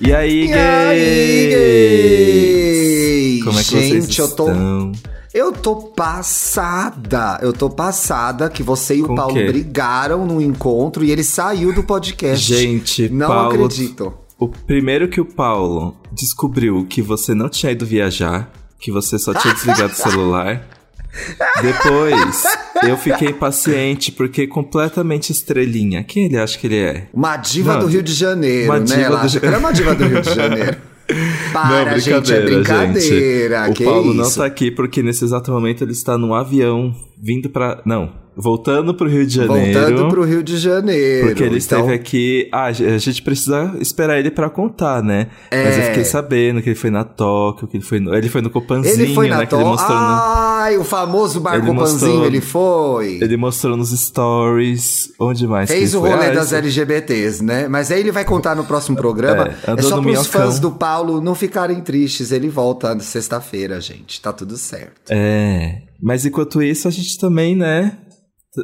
E 0.00 0.12
aí, 0.12 0.46
E 0.48 0.52
aí, 0.52 1.48
gays? 3.34 3.44
Como 3.44 3.58
é 3.58 3.62
que 3.62 3.68
Gente, 3.70 4.02
vocês 4.06 4.18
eu 4.18 4.28
tô- 4.34 4.48
estão? 4.50 4.92
Eu 5.32 5.52
tô 5.52 5.76
passada. 5.76 7.38
Eu 7.42 7.52
tô 7.52 7.68
passada 7.70 8.48
que 8.48 8.62
você 8.62 8.96
e 8.96 9.02
o 9.02 9.08
Com 9.08 9.14
Paulo 9.14 9.34
quê? 9.34 9.46
brigaram 9.46 10.24
no 10.24 10.40
encontro 10.40 11.04
e 11.04 11.10
ele 11.10 11.24
saiu 11.24 11.72
do 11.72 11.82
podcast. 11.82 12.54
Gente, 12.54 13.08
não 13.08 13.26
Paulo, 13.28 13.48
acredito. 13.64 14.12
O 14.38 14.48
primeiro 14.48 15.08
que 15.08 15.20
o 15.20 15.24
Paulo 15.24 15.96
descobriu 16.12 16.86
que 16.88 17.00
você 17.02 17.34
não 17.34 17.48
tinha 17.48 17.72
ido 17.72 17.84
viajar, 17.86 18.50
que 18.80 18.90
você 18.92 19.18
só 19.18 19.32
tinha 19.34 19.54
desligado 19.54 19.92
o 19.92 19.96
celular. 19.96 20.68
Depois, 21.62 22.42
eu 22.88 22.96
fiquei 22.96 23.28
impaciente 23.28 24.12
porque 24.12 24.46
completamente 24.46 25.30
estrelinha. 25.32 26.02
Quem 26.04 26.26
ele 26.26 26.36
acha 26.38 26.58
que 26.58 26.66
ele 26.66 26.78
é? 26.78 27.08
Uma 27.12 27.36
diva 27.36 27.74
Não, 27.74 27.80
do 27.80 27.86
Rio 27.86 28.02
de 28.02 28.12
Janeiro, 28.12 28.70
uma 28.70 28.78
né? 28.80 28.84
diva 28.86 29.16
do- 29.26 29.46
era 29.46 29.58
uma 29.58 29.72
diva 29.72 29.94
do 29.94 30.04
Rio 30.04 30.20
de 30.22 30.34
Janeiro. 30.34 30.76
Para, 31.52 31.98
gente, 31.98 32.32
é 32.32 32.40
brincadeira. 32.40 33.66
gente. 33.66 33.76
que 33.76 33.82
O 33.84 33.86
Paulo 33.86 34.14
não 34.14 34.24
isso? 34.24 34.38
tá 34.38 34.46
aqui 34.46 34.70
porque 34.70 35.02
nesse 35.02 35.22
exato 35.24 35.50
momento 35.50 35.82
ele 35.84 35.92
está 35.92 36.16
num 36.16 36.32
avião 36.32 36.94
vindo 37.22 37.50
pra. 37.50 37.82
Não, 37.84 38.10
voltando 38.36 38.94
pro 38.94 39.08
Rio 39.08 39.26
de 39.26 39.34
Janeiro. 39.34 39.80
Voltando 39.80 40.08
pro 40.08 40.24
Rio 40.24 40.42
de 40.42 40.56
Janeiro. 40.58 41.26
Porque 41.28 41.42
ele 41.42 41.58
então, 41.58 41.78
esteve 41.80 41.92
aqui. 41.94 42.48
Ah, 42.52 42.66
a 42.66 42.72
gente 42.72 43.22
precisa 43.22 43.74
esperar 43.80 44.18
ele 44.18 44.30
pra 44.30 44.48
contar, 44.50 45.02
né? 45.02 45.28
Mas 45.52 45.76
eu 45.76 45.82
É. 45.82 45.86
fiquei 45.88 46.04
sabendo 46.04 46.60
que 46.62 46.68
ele 46.70 46.76
foi 46.76 46.90
na 46.90 47.04
Tóquio, 47.04 47.66
que 47.68 47.76
ele 47.76 47.84
foi 47.84 48.00
no, 48.00 48.14
ele 48.14 48.28
foi 48.28 48.40
no 48.42 48.50
Copanzinho, 48.50 48.94
Ele 48.94 49.14
foi 49.14 49.28
na 49.28 49.38
né? 49.38 49.46
Que 49.46 49.54
ele 49.54 49.62
to... 49.62 49.68
mostrou, 49.68 49.96
no- 49.98 50.04
Ai, 50.04 50.76
o 50.78 50.84
famoso 50.84 51.36
Ele 51.38 51.44
Barco 51.44 51.74
mostrou- 51.74 52.24
ele 52.26 52.40
foi. 52.40 53.18
ele 53.20 53.36
mostrou 53.36 53.76
nos 53.76 53.90
stories. 53.90 55.12
Onde 55.18 55.46
mais? 55.46 55.70
que 55.70 55.76
Fez 55.76 55.94
o 55.94 56.00
rolê 56.00 56.26
Ah, 56.26 56.30
das 56.30 56.46
esse- 56.46 56.56
LGBTs, 56.56 57.42
né? 57.44 57.68
Mas 57.68 57.90
aí 57.90 58.00
ele 58.00 58.12
vai 58.12 58.24
contar 58.24 58.54
no 58.54 58.64
próximo 58.64 58.96
programa. 58.96 59.48
É, 59.66 59.72
É, 59.78 59.82
só 59.82 60.00
pros 60.00 60.26
fãs 60.26 60.58
do 60.58 60.70
Paulo 60.70 61.20
não 61.20 61.34
ficarem 61.34 61.80
tristes. 61.80 62.32
Ele 62.32 62.48
volta 62.48 62.94
na 62.94 63.00
sexta-feira, 63.00 63.80
gente. 63.80 64.20
Tá 64.20 64.32
tudo 64.32 64.56
certo. 64.56 65.10
É. 65.10 65.82
Mas 66.02 66.26
enquanto 66.26 66.62
isso, 66.62 66.86
a 66.88 66.90
gente 66.90 67.18
também, 67.18 67.56
né? 67.56 67.96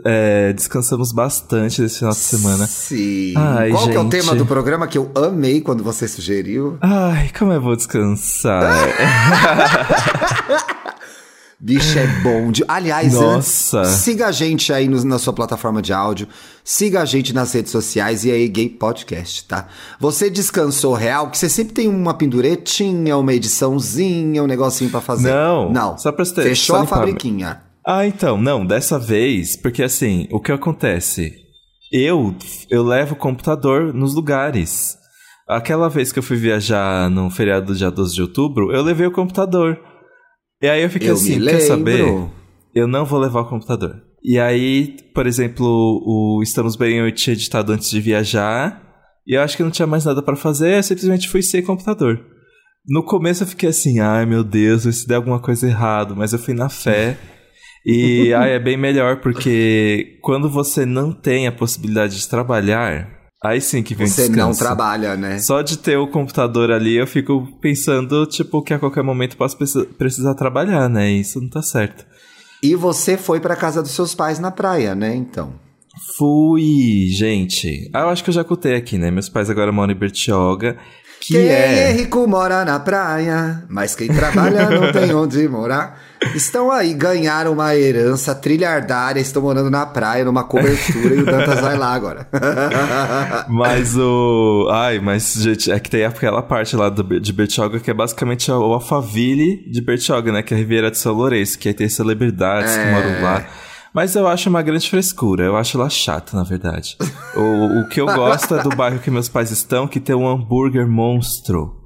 É, 0.04 0.52
descansamos 0.52 1.12
bastante 1.12 1.80
nesse 1.82 1.98
final 1.98 2.12
de 2.12 2.18
semana. 2.20 2.66
Sim. 2.66 3.34
Ai, 3.36 3.70
Qual 3.70 3.88
que 3.88 3.94
é 3.96 3.98
o 3.98 4.02
gente. 4.02 4.10
tema 4.12 4.34
do 4.34 4.46
programa 4.46 4.86
que 4.86 4.98
eu 4.98 5.10
amei 5.14 5.60
quando 5.60 5.82
você 5.84 6.08
sugeriu? 6.08 6.78
Ai, 6.80 7.30
como 7.38 7.52
eu 7.52 7.60
vou 7.60 7.76
descansar? 7.76 8.76
Bicho, 11.62 11.98
é 11.98 12.06
bom. 12.22 12.50
De... 12.50 12.64
Aliás, 12.66 13.12
Nossa. 13.12 13.80
antes, 13.80 13.90
siga 13.96 14.28
a 14.28 14.32
gente 14.32 14.72
aí 14.72 14.88
no- 14.88 15.04
na 15.04 15.18
sua 15.18 15.34
plataforma 15.34 15.82
de 15.82 15.92
áudio. 15.92 16.26
Siga 16.64 17.02
a 17.02 17.04
gente 17.04 17.34
nas 17.34 17.52
redes 17.52 17.70
sociais 17.70 18.24
e 18.24 18.30
aí 18.30 18.48
Gay 18.48 18.70
Podcast, 18.70 19.44
tá? 19.44 19.66
Você 20.00 20.30
descansou 20.30 20.94
real? 20.94 21.28
Que 21.30 21.36
você 21.36 21.50
sempre 21.50 21.74
tem 21.74 21.86
uma 21.86 22.14
penduretinha, 22.14 23.14
uma 23.18 23.34
ediçãozinha, 23.34 24.42
um 24.42 24.46
negocinho 24.46 24.88
pra 24.90 25.02
fazer. 25.02 25.30
Não, 25.30 25.70
Não. 25.70 25.98
só 25.98 26.10
pra 26.10 26.24
ter- 26.24 26.44
Fechou 26.44 26.76
só 26.76 26.82
a 26.82 26.86
fabriquinha. 26.86 27.60
Ah, 27.92 28.06
então, 28.06 28.40
não, 28.40 28.64
dessa 28.64 29.00
vez, 29.00 29.56
porque 29.56 29.82
assim, 29.82 30.28
o 30.30 30.38
que 30.38 30.52
acontece? 30.52 31.34
Eu, 31.90 32.36
eu 32.70 32.84
levo 32.84 33.14
o 33.14 33.18
computador 33.18 33.92
nos 33.92 34.14
lugares. 34.14 34.96
Aquela 35.48 35.88
vez 35.88 36.12
que 36.12 36.20
eu 36.20 36.22
fui 36.22 36.36
viajar 36.36 37.10
no 37.10 37.28
feriado 37.30 37.66
do 37.66 37.74
dia 37.74 37.90
12 37.90 38.14
de 38.14 38.22
outubro, 38.22 38.70
eu 38.70 38.80
levei 38.80 39.08
o 39.08 39.10
computador. 39.10 39.76
E 40.62 40.68
aí 40.68 40.84
eu 40.84 40.88
fiquei 40.88 41.10
Eu 41.10 41.14
assim, 41.14 41.44
quer 41.44 41.58
saber? 41.58 42.30
Eu 42.72 42.86
não 42.86 43.04
vou 43.04 43.18
levar 43.18 43.40
o 43.40 43.48
computador. 43.48 44.00
E 44.22 44.38
aí, 44.38 44.96
por 45.12 45.26
exemplo, 45.26 45.66
o 45.66 46.40
Estamos 46.44 46.76
Bem 46.76 46.98
eu 46.98 47.10
tinha 47.10 47.34
editado 47.34 47.72
antes 47.72 47.90
de 47.90 48.00
viajar, 48.00 48.80
e 49.26 49.34
eu 49.34 49.42
acho 49.42 49.56
que 49.56 49.64
não 49.64 49.70
tinha 49.72 49.88
mais 49.88 50.04
nada 50.04 50.22
pra 50.22 50.36
fazer, 50.36 50.76
eu 50.76 50.82
simplesmente 50.84 51.28
fui 51.28 51.42
sem 51.42 51.60
computador. 51.60 52.24
No 52.86 53.02
começo 53.02 53.42
eu 53.42 53.48
fiquei 53.48 53.70
assim, 53.70 53.98
ai 53.98 54.24
meu 54.26 54.44
Deus, 54.44 54.82
se 54.82 55.08
der 55.08 55.16
alguma 55.16 55.40
coisa 55.40 55.66
errado, 55.66 56.14
mas 56.14 56.32
eu 56.32 56.38
fui 56.38 56.54
na 56.54 56.68
fé. 56.68 57.18
E 57.84 58.32
ai, 58.34 58.52
é 58.56 58.58
bem 58.58 58.76
melhor, 58.76 59.16
porque 59.20 60.18
quando 60.22 60.48
você 60.50 60.84
não 60.86 61.12
tem 61.12 61.46
a 61.46 61.52
possibilidade 61.52 62.18
de 62.18 62.28
trabalhar, 62.28 63.08
aí 63.42 63.60
sim 63.60 63.82
que 63.82 63.94
vem 63.94 64.06
Você 64.06 64.22
não 64.28 64.50
descanso. 64.50 64.58
trabalha, 64.60 65.16
né? 65.16 65.38
Só 65.38 65.62
de 65.62 65.78
ter 65.78 65.96
o 65.96 66.08
computador 66.08 66.70
ali, 66.70 66.96
eu 66.96 67.06
fico 67.06 67.46
pensando, 67.60 68.26
tipo, 68.26 68.62
que 68.62 68.74
a 68.74 68.78
qualquer 68.78 69.02
momento 69.02 69.36
posso 69.36 69.56
precisar- 69.96 70.34
trabalhar, 70.34 70.88
né? 70.88 71.10
E 71.10 71.20
isso 71.20 71.40
não 71.40 71.48
tá 71.48 71.62
certo. 71.62 72.04
E 72.62 72.74
você 72.74 73.16
foi 73.16 73.40
pra 73.40 73.56
casa 73.56 73.80
dos 73.82 73.92
seus 73.92 74.14
pais 74.14 74.38
na 74.38 74.50
praia, 74.50 74.94
né? 74.94 75.14
Então. 75.14 75.54
Fui, 76.16 77.06
gente. 77.10 77.90
Ah, 77.92 78.00
eu 78.02 78.08
acho 78.10 78.22
que 78.22 78.30
eu 78.30 78.34
já 78.34 78.44
contei 78.44 78.74
aqui, 78.74 78.98
né? 78.98 79.10
Meus 79.10 79.28
pais 79.28 79.48
agora 79.50 79.72
moram 79.72 79.92
em 79.92 79.96
Bertioga, 79.96 80.76
que 81.20 81.34
quem 81.34 81.48
é... 81.48 81.90
é 81.90 81.92
rico 81.92 82.26
mora 82.26 82.64
na 82.64 82.80
praia, 82.80 83.62
mas 83.68 83.94
quem 83.94 84.08
trabalha 84.08 84.70
não 84.70 84.90
tem 84.90 85.12
onde 85.14 85.46
morar. 85.46 86.00
Estão 86.34 86.70
aí, 86.70 86.92
ganharam 86.92 87.52
uma 87.52 87.74
herança 87.74 88.34
trilhardária, 88.34 89.20
estão 89.20 89.40
morando 89.42 89.70
na 89.70 89.86
praia, 89.86 90.24
numa 90.24 90.44
cobertura, 90.44 91.14
e 91.14 91.20
o 91.22 91.24
Dantas 91.24 91.60
vai 91.60 91.78
lá 91.78 91.94
agora. 91.94 92.26
Mas 93.48 93.96
o. 93.96 94.68
Ai, 94.70 94.98
mas, 95.00 95.34
gente, 95.34 95.70
é 95.70 95.78
que 95.80 95.88
tem 95.90 96.04
aquela 96.04 96.42
parte 96.42 96.76
lá 96.76 96.88
do, 96.88 97.18
de 97.20 97.32
Bertioga 97.32 97.80
que 97.80 97.90
é 97.90 97.94
basicamente 97.94 98.50
o 98.50 98.54
Alphaville 98.74 99.64
de 99.70 99.80
Bertioga, 99.80 100.30
né? 100.32 100.42
Que 100.42 100.52
é 100.54 100.56
a 100.56 100.60
Riviera 100.60 100.90
de 100.90 100.98
São 100.98 101.12
Lourenço, 101.14 101.58
que 101.58 101.68
aí 101.68 101.74
tem 101.74 101.88
celebridades 101.88 102.74
que 102.74 102.80
É. 102.80 102.90
moram 102.92 103.22
lá. 103.22 103.44
Mas 103.94 104.14
eu 104.14 104.26
acho 104.28 104.48
uma 104.48 104.62
grande 104.62 104.88
frescura, 104.88 105.44
eu 105.44 105.56
acho 105.56 105.76
lá 105.76 105.88
chato, 105.88 106.36
na 106.36 106.42
verdade. 106.44 106.96
o, 107.34 107.80
o 107.80 107.88
que 107.88 108.00
eu 108.00 108.06
gosto 108.06 108.54
é 108.54 108.62
do 108.62 108.68
bairro 108.70 109.00
que 109.00 109.10
meus 109.10 109.28
pais 109.28 109.50
estão, 109.50 109.88
que 109.88 109.98
tem 109.98 110.14
um 110.14 110.28
hambúrguer 110.28 110.86
monstro. 110.88 111.76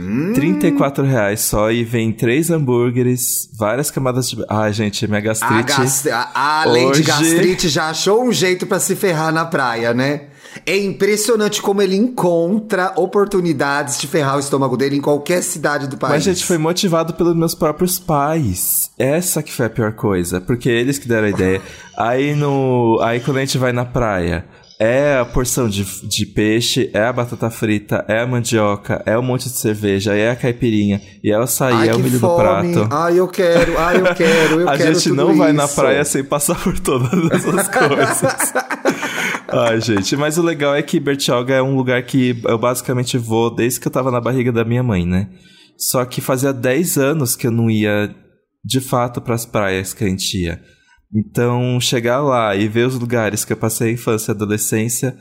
Hum. 0.00 0.32
34 0.32 1.04
reais 1.04 1.40
só 1.40 1.72
e 1.72 1.82
vem 1.82 2.12
três 2.12 2.50
hambúrgueres, 2.50 3.48
várias 3.58 3.90
camadas 3.90 4.30
de. 4.30 4.36
Ai, 4.48 4.72
gente, 4.72 5.04
minha 5.08 5.18
A, 5.18 5.22
gastrite. 5.22 5.64
gas- 5.76 6.06
a, 6.06 6.62
a 6.62 6.64
lei 6.66 6.84
de 6.84 6.90
Hoje- 6.90 7.02
gastrite 7.02 7.68
já 7.68 7.90
achou 7.90 8.22
um 8.22 8.30
jeito 8.32 8.64
pra 8.64 8.78
se 8.78 8.94
ferrar 8.94 9.32
na 9.32 9.44
praia, 9.44 9.92
né? 9.92 10.28
É 10.66 10.76
impressionante 10.76 11.62
como 11.62 11.82
ele 11.82 11.96
encontra 11.96 12.92
oportunidades 12.96 13.98
de 13.98 14.06
ferrar 14.06 14.36
o 14.36 14.40
estômago 14.40 14.76
dele 14.76 14.96
em 14.96 15.00
qualquer 15.00 15.42
cidade 15.42 15.86
do 15.86 15.96
país. 15.96 16.14
Mas, 16.14 16.24
gente, 16.24 16.44
foi 16.44 16.58
motivado 16.58 17.14
pelos 17.14 17.36
meus 17.36 17.54
próprios 17.54 17.98
pais. 17.98 18.90
Essa 18.98 19.42
que 19.42 19.52
foi 19.52 19.66
a 19.66 19.70
pior 19.70 19.92
coisa, 19.92 20.40
porque 20.40 20.68
eles 20.68 20.98
que 20.98 21.08
deram 21.08 21.26
a 21.26 21.30
ideia. 21.30 21.62
Aí 21.96 22.34
no. 22.34 22.98
Aí 23.02 23.20
quando 23.20 23.38
a 23.38 23.40
gente 23.40 23.58
vai 23.58 23.72
na 23.72 23.84
praia, 23.84 24.44
é 24.78 25.18
a 25.18 25.24
porção 25.24 25.68
de, 25.68 25.84
de 26.06 26.24
peixe, 26.24 26.88
é 26.94 27.02
a 27.02 27.12
batata 27.12 27.50
frita, 27.50 28.04
é 28.06 28.20
a 28.20 28.26
mandioca, 28.26 29.02
é 29.04 29.18
um 29.18 29.22
monte 29.22 29.48
de 29.48 29.56
cerveja, 29.56 30.14
é 30.14 30.30
a 30.30 30.36
caipirinha, 30.36 31.02
e 31.22 31.32
é 31.32 31.38
o 31.38 31.42
açaí, 31.42 31.74
Ai, 31.74 31.88
é 31.88 31.94
o 31.94 31.98
milho 31.98 32.20
fome. 32.20 32.32
do 32.32 32.38
prato. 32.38 32.94
Ai, 32.94 33.18
eu 33.18 33.26
quero, 33.26 33.76
ai, 33.76 33.96
eu 34.00 34.14
quero, 34.14 34.60
eu 34.60 34.68
a 34.70 34.76
quero 34.76 34.94
gente 34.94 35.08
tudo 35.08 35.16
não 35.16 35.36
vai 35.36 35.52
na 35.52 35.66
praia 35.66 36.04
sem 36.04 36.22
passar 36.22 36.54
por 36.62 36.78
todas 36.78 37.12
essas 37.32 37.66
coisas. 37.74 38.52
Ai, 39.50 39.80
gente, 39.80 40.14
mas 40.16 40.36
o 40.36 40.42
legal 40.42 40.74
é 40.74 40.82
que 40.82 41.00
Bertioga 41.00 41.54
é 41.54 41.62
um 41.62 41.74
lugar 41.74 42.02
que 42.02 42.38
eu 42.44 42.58
basicamente 42.58 43.16
vou 43.16 43.54
desde 43.54 43.80
que 43.80 43.88
eu 43.88 43.92
tava 43.92 44.10
na 44.10 44.20
barriga 44.20 44.52
da 44.52 44.64
minha 44.64 44.82
mãe, 44.82 45.06
né? 45.06 45.28
Só 45.78 46.04
que 46.04 46.20
fazia 46.20 46.52
10 46.52 46.98
anos 46.98 47.34
que 47.36 47.46
eu 47.46 47.50
não 47.50 47.70
ia 47.70 48.14
de 48.64 48.80
fato 48.80 49.20
pras 49.20 49.46
praias 49.46 49.94
que 49.94 50.04
a 50.04 50.08
gente 50.08 50.36
ia. 50.44 50.60
Então, 51.14 51.80
chegar 51.80 52.20
lá 52.20 52.54
e 52.54 52.68
ver 52.68 52.86
os 52.86 52.98
lugares 52.98 53.44
que 53.44 53.52
eu 53.52 53.56
passei 53.56 53.88
a 53.90 53.92
infância 53.94 54.32
e 54.32 54.34
adolescência, 54.34 55.16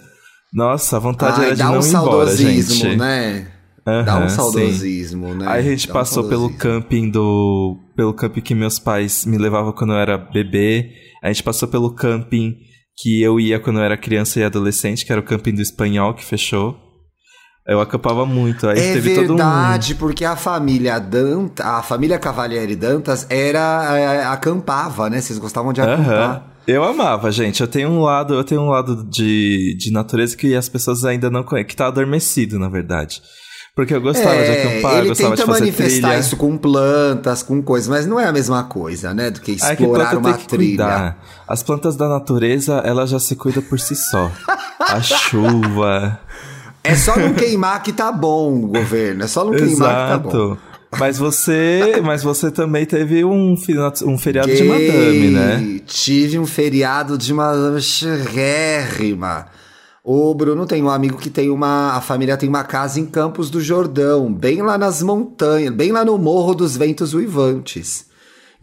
nossa, 0.54 0.98
a 0.98 1.00
vontade 1.00 1.40
Ai, 1.40 1.46
era 1.48 1.56
de 1.56 1.60
dá 1.60 1.66
não 1.72 1.80
um 1.80 1.82
ir 1.82 1.88
embora, 1.88 2.28
saudosismo, 2.28 2.76
gente. 2.76 2.98
né? 2.98 3.48
Dá 3.86 4.16
um 4.18 4.24
Aham, 4.24 4.30
sim. 4.30 4.36
saudosismo, 4.36 5.34
né? 5.36 5.46
Aí 5.48 5.60
a 5.66 5.72
gente 5.72 5.88
Dá 5.88 5.94
um 5.94 5.94
passou 5.94 6.24
pelo 6.28 6.50
saudosismo. 6.50 6.60
camping 6.60 7.10
do. 7.10 7.78
pelo 7.96 8.14
camping 8.14 8.42
que 8.42 8.54
meus 8.54 8.78
pais 8.80 9.26
me 9.26 9.38
levavam 9.38 9.72
quando 9.72 9.94
eu 9.94 10.00
era 10.00 10.18
bebê. 10.18 10.92
A 11.24 11.30
gente 11.30 11.44
passou 11.44 11.70
pelo 11.70 11.92
camping 11.96 12.58
que 12.98 13.22
eu 13.22 13.40
ia 13.40 13.60
quando 13.60 13.80
eu 13.80 13.84
era 13.84 13.96
criança 13.96 14.40
e 14.40 14.44
adolescente, 14.44 15.06
que 15.06 15.12
era 15.12 15.22
o 15.22 15.24
camping 15.24 15.54
do 15.54 15.62
espanhol 15.62 16.14
que 16.14 16.26
fechou. 16.26 16.76
Eu 17.68 17.82
acampava 17.82 18.26
muito. 18.26 18.68
Aí 18.68 18.80
É 18.80 18.94
teve 18.94 19.14
todo 19.14 19.34
um. 19.34 19.36
verdade, 19.36 19.96
porque 19.96 20.24
a 20.24 20.36
família 20.38 20.98
Dantas, 21.00 21.66
a 21.66 21.84
família 21.84 22.18
Cavalieri 22.18 22.76
Dantas 22.78 23.28
era 23.30 23.98
é, 23.98 24.24
acampava, 24.26 25.10
né? 25.10 25.20
Vocês 25.20 25.38
gostavam 25.38 25.74
de 25.74 25.82
acampar. 25.82 26.48
Eu 26.66 26.84
amava, 26.84 27.30
gente. 27.32 27.62
Eu 27.62 27.68
tenho 27.68 27.90
um 27.90 28.02
lado, 28.02 28.34
eu 28.34 28.44
tenho 28.44 28.62
um 28.62 28.70
lado 28.70 29.04
de, 29.10 29.76
de 29.78 29.92
natureza 29.92 30.36
que 30.36 30.56
as 30.56 30.68
pessoas 30.70 31.04
ainda 31.06 31.30
não 31.30 31.44
conhecem, 31.44 31.68
que 31.68 31.76
tá 31.76 31.88
adormecido, 31.88 32.58
na 32.58 32.70
verdade. 32.70 33.22
Porque 33.78 33.94
eu 33.94 34.02
gostava 34.02 34.44
de 34.44 34.50
acampar, 34.50 34.92
eu 34.94 34.98
É, 34.98 35.00
ele 35.02 35.10
gostava 35.10 35.36
de 35.36 35.42
tenta 35.42 35.46
fazer 35.46 35.60
manifestar 35.60 36.08
trilha. 36.08 36.20
isso 36.20 36.36
com 36.36 36.58
plantas, 36.58 37.44
com 37.44 37.62
coisas, 37.62 37.88
mas 37.88 38.08
não 38.08 38.20
é 38.20 38.26
a 38.26 38.32
mesma 38.32 38.64
coisa, 38.64 39.14
né? 39.14 39.30
Do 39.30 39.40
que 39.40 39.56
que 39.56 39.64
explorar 39.64 40.10
planta 40.10 40.18
uma 40.18 40.34
tem 40.34 40.42
que 40.42 40.48
trilha. 40.48 40.68
cuidar. 40.84 41.24
As 41.48 41.62
plantas 41.62 41.96
da 41.96 42.10
natureza, 42.10 42.78
ela 42.84 43.06
já 43.06 43.20
se 43.20 43.36
cuida 43.36 43.62
por 43.62 43.80
si 43.80 43.96
só. 43.96 44.32
A 44.80 45.00
chuva. 45.06 46.20
É 46.84 46.96
só 46.96 47.16
não 47.20 47.36
queimar 47.36 47.84
que 47.84 47.94
tá 47.94 48.12
bom, 48.12 48.62
governo. 48.62 49.24
É 49.24 49.28
só 49.28 49.46
não 49.46 49.52
queimar 49.52 49.68
que 50.08 50.12
tá 50.12 50.18
bom. 50.18 50.30
Exato. 50.30 50.58
Mas 51.00 51.20
você, 51.20 52.02
mas 52.04 52.24
você 52.24 52.50
também 52.50 52.84
teve 52.84 53.24
um, 53.24 53.54
um 54.06 54.18
feriado 54.18 54.56
de 54.56 54.64
madame, 54.64 55.28
né? 55.30 55.82
Tive 55.86 56.40
um 56.40 56.48
feriado 56.48 57.16
de 57.16 57.32
madame 57.32 57.80
chérrima. 57.80 59.46
O 60.10 60.34
Bruno 60.34 60.66
tem 60.66 60.82
um 60.82 60.90
amigo 60.90 61.18
que 61.18 61.30
tem 61.30 61.50
uma. 61.50 61.92
A 61.92 62.00
família 62.00 62.38
tem 62.38 62.48
uma 62.48 62.64
casa 62.64 62.98
em 62.98 63.06
Campos 63.06 63.50
do 63.50 63.60
Jordão, 63.60 64.32
bem 64.32 64.62
lá 64.62 64.78
nas 64.78 65.02
montanhas, 65.02 65.74
bem 65.74 65.92
lá 65.92 66.06
no 66.06 66.18
Morro 66.18 66.56
dos 66.56 66.78
Ventos 66.78 67.14
Uivantes. 67.14 68.06